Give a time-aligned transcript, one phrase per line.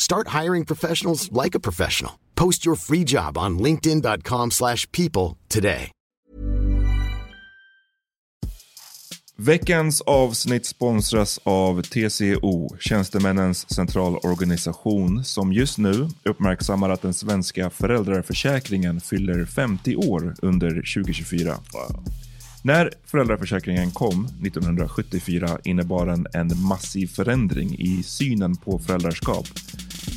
[0.00, 2.12] Start hiring professionals like a professional.
[2.34, 5.90] Post your free job on linkedin.com slash people today.
[9.40, 19.00] Veckans avsnitt sponsras av TCO, Tjänstemännens centralorganisation, som just nu uppmärksammar att den svenska föräldraförsäkringen
[19.00, 21.54] fyller 50 år under 2024.
[22.62, 29.46] När föräldraförsäkringen kom 1974 innebar den en massiv förändring i synen på föräldraskap.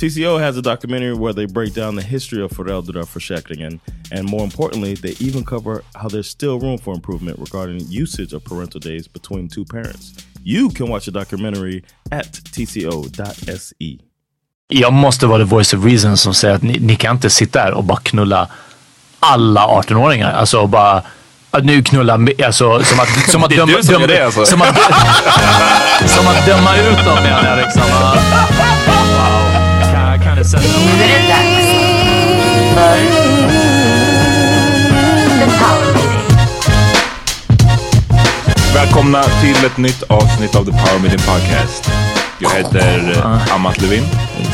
[0.00, 3.80] TCO has a documentary where they break down the history of föräldraförsäkringen
[4.12, 8.42] and more importantly, they even cover how there's still room for improvement regarding usage of
[8.44, 10.14] parental days between two parents.
[10.42, 13.98] You can watch the documentary at tco.se.
[14.68, 17.60] Jag måste vara the voice of reason som säger att ni, ni kan inte sitta
[17.60, 18.48] här och bara knulla
[19.20, 20.32] alla 18-åringar.
[20.32, 21.02] Alltså bara...
[21.52, 23.30] Att nu knulla, alltså som att...
[23.30, 24.46] Som att döma, döma, det, alltså.
[24.46, 24.76] Som att,
[26.06, 27.82] som att döma ut dem menar jag liksom.
[30.44, 31.66] Sätta Nu är det dags
[32.74, 32.96] för
[35.38, 36.36] The Power Meeting.
[38.74, 41.90] Välkomna till ett nytt avsnitt av The Power Meeting Podcast.
[42.38, 44.02] Jag heter eh, Amat Levin.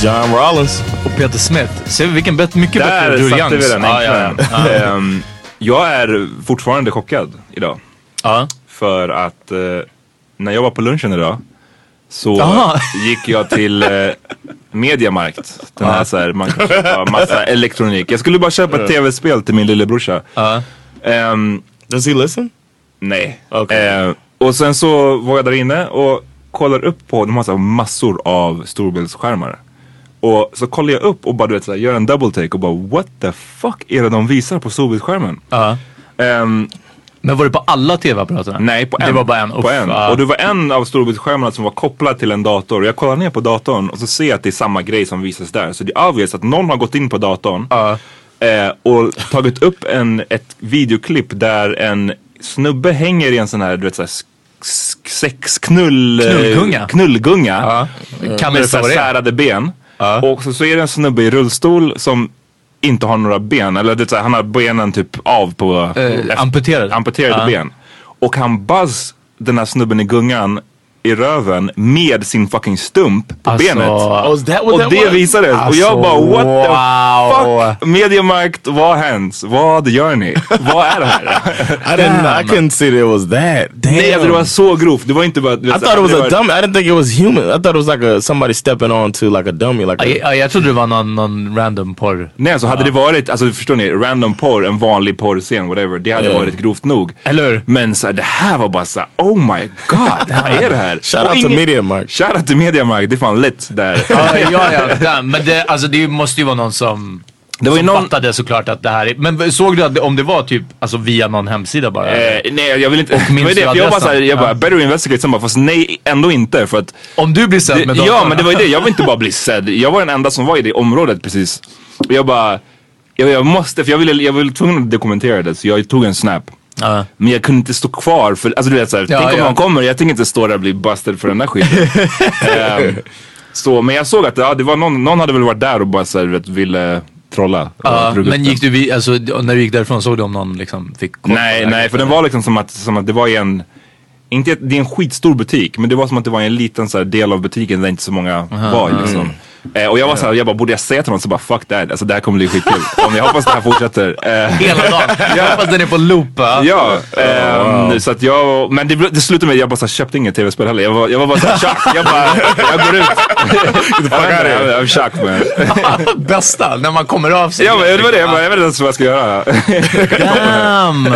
[0.03, 0.83] John Rollins.
[1.05, 1.73] Och Peter Smith.
[1.85, 4.51] Ser vi vilken bet- mycket bättre Där satte vi den Ja, ja, äntligen.
[4.53, 4.69] ja.
[4.73, 4.97] Ja.
[4.97, 5.23] Ehm,
[5.59, 7.81] Jag är fortfarande chockad idag.
[8.23, 8.49] Ja.
[8.69, 9.59] För att eh,
[10.37, 11.39] när jag var på lunchen idag
[12.11, 12.81] så Aha.
[13.07, 13.89] gick jag till eh,
[14.81, 15.61] Mediamarkt.
[15.75, 18.11] Den här så här, man kan köpa massa elektronik.
[18.11, 20.23] Jag skulle bara köpa ett tv-spel till min lillebrorsa.
[21.03, 22.51] Ehm, Does he listen?
[22.99, 23.41] nej.
[23.49, 23.89] Okej.
[23.89, 27.57] Ehm, och sen så var jag där inne och kollar upp på, de har så
[27.57, 29.59] massor av storbildsskärmar.
[30.21, 32.49] Och så kollar jag upp och bara du vet, så här, gör en double take
[32.49, 35.41] och bara what the fuck är det de visar på storbildsskärmen?
[35.49, 35.77] Ja.
[36.17, 36.69] Ehm,
[37.27, 38.59] Men var det på alla tv-apparaterna?
[38.59, 39.07] Nej, på en.
[39.07, 39.51] Det var bara en.
[39.51, 39.91] På en.
[39.91, 42.87] Och det var en av storbildsskärmarna som var kopplad till en dator.
[42.87, 45.23] Jag kollar ner på datorn och så ser jag att det är samma grej som
[45.23, 45.73] visas där.
[45.73, 47.69] Så det är obvious att någon har gått in på datorn
[48.41, 53.77] eh, och tagit upp en, ett videoklipp där en snubbe hänger i en sån här,
[53.77, 54.11] du vet såhär
[55.07, 56.23] sexknull...
[56.23, 56.87] Knullgunga.
[56.89, 57.89] Knullgunga.
[58.39, 59.73] Kan med så här särade ben.
[59.99, 60.33] Ja.
[60.33, 62.31] Och så, så är det en snubbe i rullstol som
[62.87, 63.77] inte har några ben.
[63.77, 65.93] Eller det så här, han har benen typ av på...
[65.97, 66.95] Eh, amputerade.
[66.95, 67.47] amputerade Ja.
[67.47, 67.73] ben.
[68.19, 70.61] Och han buzz den här snubben i gungan
[71.07, 73.89] i röven med sin fucking stump på Alltså, benet.
[73.91, 75.15] Oh, that what Och that det was?
[75.15, 75.51] visades.
[75.69, 77.71] och jag Alltså, bara what wow.
[77.71, 77.89] the fuck?
[77.89, 79.43] Mediamarkt, vad hänt?
[79.45, 80.35] Vad gör ni?
[80.75, 81.23] vad är det här?
[81.95, 82.41] I didn't.
[82.41, 83.69] I couldn't see that it was that.
[83.75, 83.95] Damn.
[83.95, 85.03] Nej, alltså, det var så grovt.
[85.07, 85.55] Det var inte bara...
[85.55, 86.53] I thought it was a dummy.
[86.53, 87.45] I didn't think it was human.
[87.49, 89.85] I thought it was like a somebody stepping on to like a dummy.
[89.87, 92.31] Like a, Ja, ja, jag trodde det var någon, någon random porr.
[92.37, 96.11] Nej, alltså hade det varit, alltså förstår ni, random porr, en vanlig porrscen, whatever, det
[96.13, 96.39] hade Ja.
[96.39, 97.13] varit grovt nog.
[97.25, 97.63] Eller?
[97.67, 99.99] Men så det här var bara så oh my god,
[100.45, 100.96] vad är det här?
[101.03, 102.11] Shout Och out to ingen- MediaMarkt.
[102.13, 104.03] Shout out to Mediamarkt, det är fan lit där.
[104.11, 104.71] Ja, ja,
[105.03, 105.23] ja.
[105.23, 107.23] Men det, alltså, det måste ju vara någon som,
[107.61, 109.15] Det var ju som någon- fattade såklart att det här är...
[109.15, 112.11] Men såg du att det, om det var typ alltså, via någon hemsida bara?
[112.11, 114.49] Eh, nej jag vill inte, det minns var det, för jag bara såhär, jag bara
[114.49, 114.55] Ja.
[114.55, 117.87] better investigate, sen bara, fast nej ändå inte för att om du blir sedd det,
[117.87, 118.29] med Ja datorn.
[118.29, 119.69] men det var ju det, jag vill inte bara bli sedd.
[119.69, 121.61] Jag var den enda som var i det området precis.
[121.99, 122.59] Och jag bara,
[123.15, 126.05] jag, jag måste, för jag ville, jag var tvungen att dokumentera det så jag tog
[126.05, 126.51] en snap.
[126.81, 127.05] Ja.
[127.17, 129.45] Men jag kunde inte stå kvar för, alltså du vet såhär, Ja, tänk om ja.
[129.45, 131.89] någon kommer, jag tänker inte stå där och bli busted för den där skiten.
[132.89, 132.95] Ehm,
[133.53, 135.87] så, men jag såg att ja, det var någon, någon hade väl varit där och
[135.87, 137.01] bara såhär, vet, ville
[137.35, 137.63] trolla.
[137.63, 140.95] Upp men gick du vid, alltså, när du gick därifrån såg du om någon liksom
[140.99, 143.63] fick Nej, nej, för den var liksom som att, som att det var i en
[144.29, 146.89] inte, det är en skitstor butik men det var som att det var en liten
[146.89, 148.43] så här, del av butiken där inte så många
[148.73, 149.31] var liksom.
[149.75, 151.65] Eh, och jag var såhär, jag bara borde jag säga till någon så bara fuck
[151.69, 152.81] that, alltså det här kommer bli skitkul.
[153.07, 154.17] Om jag hoppas det här fortsätter.
[154.23, 155.17] Eh, Hela dagen.
[155.37, 156.27] Jag hoppas den är på loop.
[156.39, 156.61] va?
[156.65, 159.89] Ja, ehm, så att jag, men det, det slutade med att jag bara så här,
[159.89, 160.83] köpte inget tv-spel heller.
[160.83, 161.95] Jag var, jag var bara såhär chock.
[161.95, 162.27] Jag bara,
[162.71, 163.07] jag går ut.
[164.11, 166.17] I'm, I'm shocked man.
[166.27, 167.67] Bästa, när man kommer av sig.
[167.67, 169.45] Ja men det var det, jag, bara, jag vet inte ens vad jag ska göra.
[170.19, 171.07] Damn!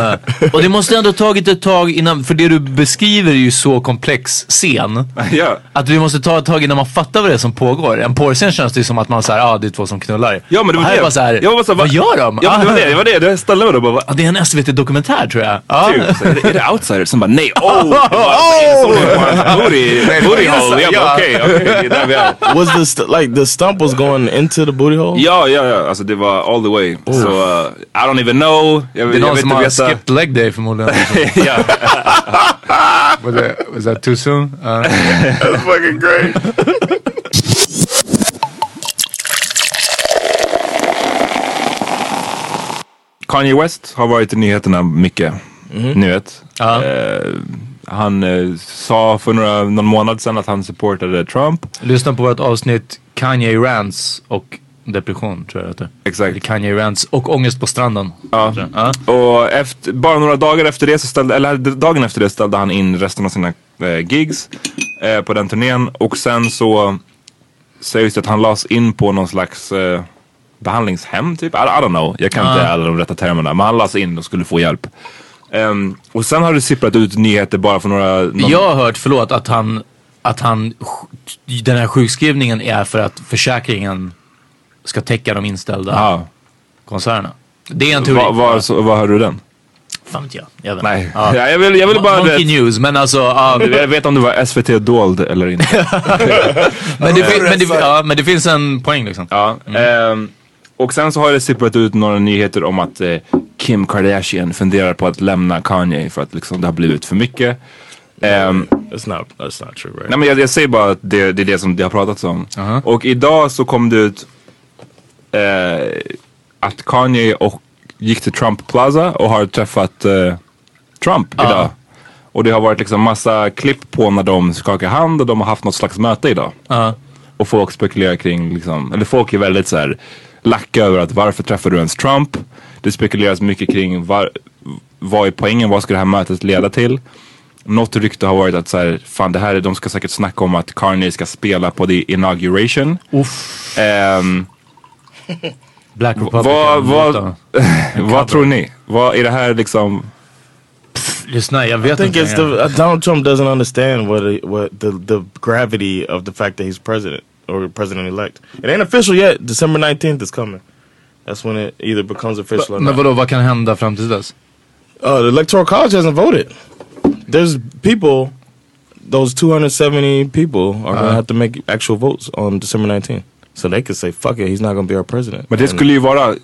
[0.53, 3.81] Och det måste ändå tagit ett tag innan, för det du beskriver är ju så
[3.81, 5.09] komplex scen.
[5.33, 5.59] ja.
[5.73, 8.03] Att det måste ta ett tag innan man fattar vad det är som pågår.
[8.03, 10.01] En porrscen känns det ju som att man säger, ja ah, det är två som
[10.01, 10.41] knullar.
[10.49, 11.01] Ja men det var här det.
[11.03, 12.39] bara så här, jag var så här, vad gör de?
[12.43, 12.77] Ja men det var Ah.
[12.85, 13.19] det, det var det.
[13.19, 15.61] Det ställde mig då bara, Ja, det är en SVT-dokumentär tror jag.
[15.69, 15.91] Ja.
[15.95, 16.15] Kul.
[16.19, 17.09] Så Är det, är det outsiders?
[17.09, 17.85] Sen bara nej, oh!
[17.93, 19.57] oh!
[19.57, 20.83] Booty, booty hole.
[20.83, 22.35] Jag bara okej, okej, det är där vi är.
[22.55, 25.21] was the st- like the stump was going into the booty hole?
[25.23, 26.97] Ja, ja, ja, alltså det var all the way.
[27.07, 28.87] Så uh, I don't even know.
[28.95, 29.89] Jag, Det är jag någon som har veta.
[29.89, 30.95] skipped leg day förmodligen.
[31.35, 31.57] ja.
[33.23, 34.43] was, that, was that too soon?
[34.65, 34.69] Uh.
[34.69, 37.10] That's fucking great.
[43.31, 45.35] Kanye West har varit i nyheterna mycket.
[45.95, 46.43] Ni vet.
[46.59, 46.85] Ja.
[46.85, 47.33] Eh,
[47.87, 51.67] han eh, sa för några, någon månad sedan att han supportade Trump.
[51.81, 55.89] Lyssna på vårt avsnitt Kanye Rants och depression tror jag det heter.
[56.05, 56.43] Exakt.
[56.43, 58.13] Kanye Rants och ångest på stranden.
[58.31, 58.55] Ja.
[58.75, 58.93] Ja.
[59.13, 62.71] Och efter, bara några dagar efter det så ställde, eller dagen efter det ställde han
[62.71, 64.49] in resten av sina eh, gigs
[65.03, 65.89] eh, på den turnén.
[65.89, 66.99] Och sen så
[67.81, 70.03] sägs det att han lades in på någon slags eh,
[70.61, 71.55] behandlingshem typ.
[71.55, 73.55] I, I don't know, jag kan inte alla de rätta termerna.
[73.55, 74.87] Men han lades in och skulle få hjälp.
[75.53, 78.21] Ehm, och sen har det sipprat ut nyheter bara för några...
[78.23, 79.83] Någon, Jag har hört, förlåt, att han,
[80.23, 80.75] att han,
[81.63, 84.13] den här sjukskrivningen är för att försäkringen
[84.85, 86.27] ska täcka de inställda Ja.
[86.85, 87.31] konserterna.
[87.69, 88.19] Det är en teori.
[88.19, 89.41] Var, var, var hörde du den?
[90.07, 90.47] Fan vet jag.
[90.63, 90.85] jag vet.
[90.85, 91.37] Nej, Ja.
[91.37, 92.19] ja, jag vill, jag vill bara...
[92.19, 93.19] Monkey News, men alltså.
[93.19, 95.87] ja, Jag vet om det var SVT dold eller inte.
[96.99, 99.27] men, det, men, det, ja, men det finns en poäng liksom.
[99.31, 100.29] Ja, ehm,
[100.81, 103.17] och sen så har det sipprat ut några nyheter om att eh,
[103.57, 107.61] Kim Kardashian funderar på att lämna Kanye för att liksom, det har blivit för mycket.
[108.21, 109.29] Ehm, That's not.
[109.39, 110.09] That's not true, right?
[110.09, 112.25] nej men jag, jag säger bara att det, det är det som det har pratats
[112.25, 112.47] om.
[112.59, 112.83] Aha.
[112.85, 114.27] Och idag så kom det ut
[115.33, 116.13] eh,
[116.61, 117.63] att Kanye och
[117.99, 120.35] gick till Trump Plaza och har träffat eh,
[121.05, 121.69] Trump idag.
[122.33, 125.47] Och det har varit liksom massa klipp på när de skakar hand och de har
[125.47, 126.53] haft något slags möte idag.
[126.69, 126.95] Ja.
[127.37, 129.99] Och folk spekulerar kring, liksom, eller folk är väldigt så här
[130.43, 132.37] lacka över att varför träffar du ens Trump?
[132.81, 134.31] Det spekuleras mycket kring var,
[134.99, 137.01] vad är poängen, vad ska det här mötet leda till?
[137.65, 140.45] Något rykte har varit att så här, fan det här, är- de ska säkert snacka
[140.45, 142.99] om att Kanye ska spela på the inauguration.
[143.11, 143.79] Uff.
[143.79, 144.47] Ehm,
[145.95, 146.45] Black Republican.
[146.45, 147.35] vad, vad, låta.
[147.99, 148.71] vad tror ni?
[148.87, 150.03] Vad är det här liksom?
[151.27, 152.21] Lyssna, jag I vet think inte.
[152.33, 156.57] it's the uh, Donald Trump doesn't understand what what the the gravity of the fact
[156.57, 158.41] that he's president or president elect.
[158.59, 159.37] It ain't official yet.
[159.47, 160.61] December nineteenth is coming.
[161.27, 162.97] That's when it either becomes official or Men not.
[162.97, 164.35] vadå, vad kan hända fram till dess?
[165.03, 166.47] Uh, the electoral college hasn't voted.
[167.29, 168.33] There's people,
[169.11, 173.23] those 270 people are gonna have to make actual votes on December 19th.
[173.55, 175.51] So they could say, fuck it, he's not gonna be our president.
[175.51, 176.35] Men det And skulle ju vara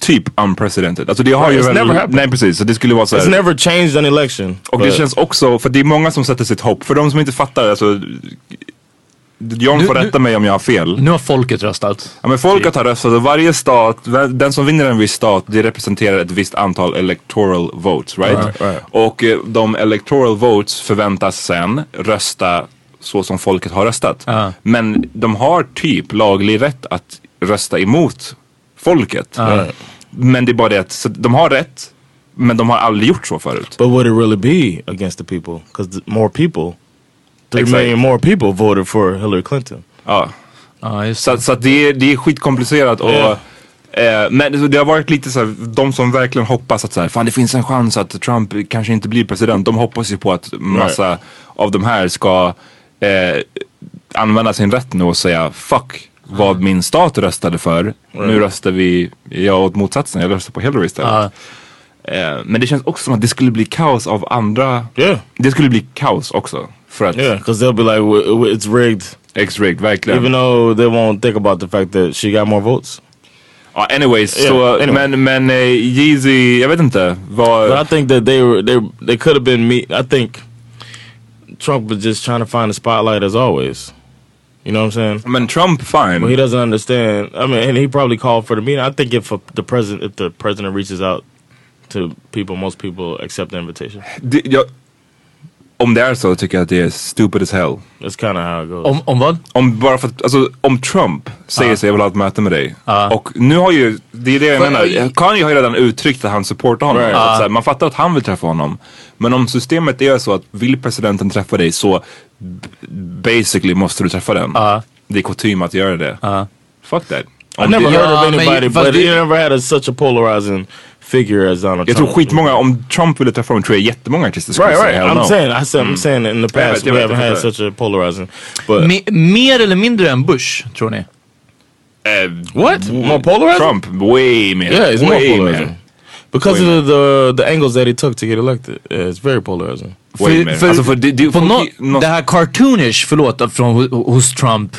[0.00, 1.08] typ unprecedented.
[1.08, 2.14] Alltså det har ju It's never happened.
[2.14, 4.56] Nej precis, så det skulle vara så It's här, never changed an election.
[4.72, 6.84] Och det but- känns också, för det är många som sätter sitt hopp.
[6.84, 8.00] För de som inte fattar, alltså
[9.38, 11.02] John får rätta mig om jag har fel.
[11.02, 12.16] Nu har folket röstat.
[12.22, 13.98] Ja, men folket har röstat och varje stat,
[14.30, 18.44] den som vinner en viss stat, det representerar ett visst antal electoral votes, right?
[18.44, 18.82] Right, right.
[18.90, 22.66] Och eh, de electoral votes förväntas sen rösta
[23.00, 24.22] så som folket har röstat.
[24.26, 24.52] Ja.
[24.62, 28.36] Men de har typ laglig rätt att rösta emot
[28.76, 29.38] folket.
[30.10, 31.90] Men det är bara det att så de har rätt,
[32.34, 33.74] men de har aldrig gjort så förut.
[33.78, 35.60] But would it really be against the people?
[35.66, 36.72] Because more people,
[37.50, 37.82] three Exactly.
[37.82, 39.84] million more people voted for Hillary Clinton.
[40.04, 40.28] Ja.
[41.06, 43.38] Just Så, så det, är, det är skitkomplicerat och Ja.
[43.92, 47.08] eh, men det har varit lite så här, de som verkligen hoppas att så här,
[47.08, 49.64] fan det finns en chans att Trump kanske inte blir president.
[49.66, 52.54] De hoppas ju på att massa av de här ska
[53.00, 53.42] eh,
[54.14, 57.94] använda sin rätt nu och säga fuck vad min stat röstade för.
[58.12, 61.32] Nu röstar vi, jag åt motsatsen, jag röstar på Hillary istället.
[62.04, 64.86] Eh, men det känns också som att det skulle bli kaos av andra.
[64.96, 65.18] Yeah.
[65.36, 66.68] Det skulle bli kaos också.
[67.16, 69.16] Yeah, because they'll be like, "W- w- it's rigged.
[69.34, 70.16] Verkligen.
[70.16, 73.00] Even though they won't think about the fact that she got more votes.
[73.76, 75.06] Ja, anyways, Yeah, så, anyway.
[75.08, 77.16] men, men eh, Yeezy, jag vet inte.
[77.28, 79.84] Vad, But I think that they were they they could have been me.
[79.90, 80.40] I think
[81.58, 83.92] Trump was just trying to find a spotlight as always.
[84.64, 85.22] You know what I'm saying?
[85.26, 86.20] I mean, Trump, fine.
[86.22, 87.30] But he doesn't understand.
[87.34, 88.80] I mean, and he probably called for the meeting.
[88.80, 91.24] I think if uh, the president, if the president reaches out
[91.90, 94.02] to people, most people accept the invitation.
[94.28, 94.66] jag,
[95.78, 97.76] om det är så tycker jag att det är stupid as hell.
[98.00, 98.86] That's kind of how it goes.
[98.86, 99.36] Om, om vad?
[99.52, 102.52] Om, bara för att, alltså, om Trump säger sig jag vill ha ett möte med
[102.52, 102.74] dig.
[102.84, 103.08] Ja.
[103.14, 105.14] Och nu har ju, det är det jag För- menar.
[105.14, 107.02] Kanye har ju redan uttryckt att han supportar honom.
[107.02, 107.16] Right.
[107.16, 108.78] Att, så här, man fattar att han vill träffa honom.
[109.16, 112.02] Men om systemet är så att vill presidenten träffa dig så
[113.22, 114.50] basically måste du träffa den.
[114.54, 114.82] Ja.
[115.08, 116.18] Det är kutym att göra det.
[116.22, 116.46] Ja.
[116.82, 117.20] Fuck that.
[117.58, 119.88] I Om never det- heard of men anybody, but det- he never had a, such
[119.88, 120.66] a polarizing
[121.06, 122.16] figure as Donald Jag tror Trump.
[122.18, 125.12] skitmånga, om Trump ville träffa honom tror jag jättemånga artister skulle Right, säga right.
[125.16, 125.24] I'm no.
[125.24, 127.30] saying, I said, I'm saying in the Jag past vet, jag we vet, haven't jag
[127.42, 128.28] had such a polarizing.
[128.66, 130.96] But Me, mer eller mindre än Bush, tror ni?
[130.96, 132.88] Eh, what?
[132.92, 133.58] More polarizing?
[133.66, 134.72] Trump, way mer.
[134.72, 135.66] Yeah, it's more way polarizing.
[135.66, 135.74] mer.
[136.32, 138.78] Because Way of the the angles that he took to get elected.
[138.90, 139.94] Yeah, it's very polarizing.
[140.18, 140.64] Way mer.
[140.68, 141.30] Alltså för det, det, i-
[141.78, 144.76] nå- det här cartoonish, förlåt, från, ho- hos Trump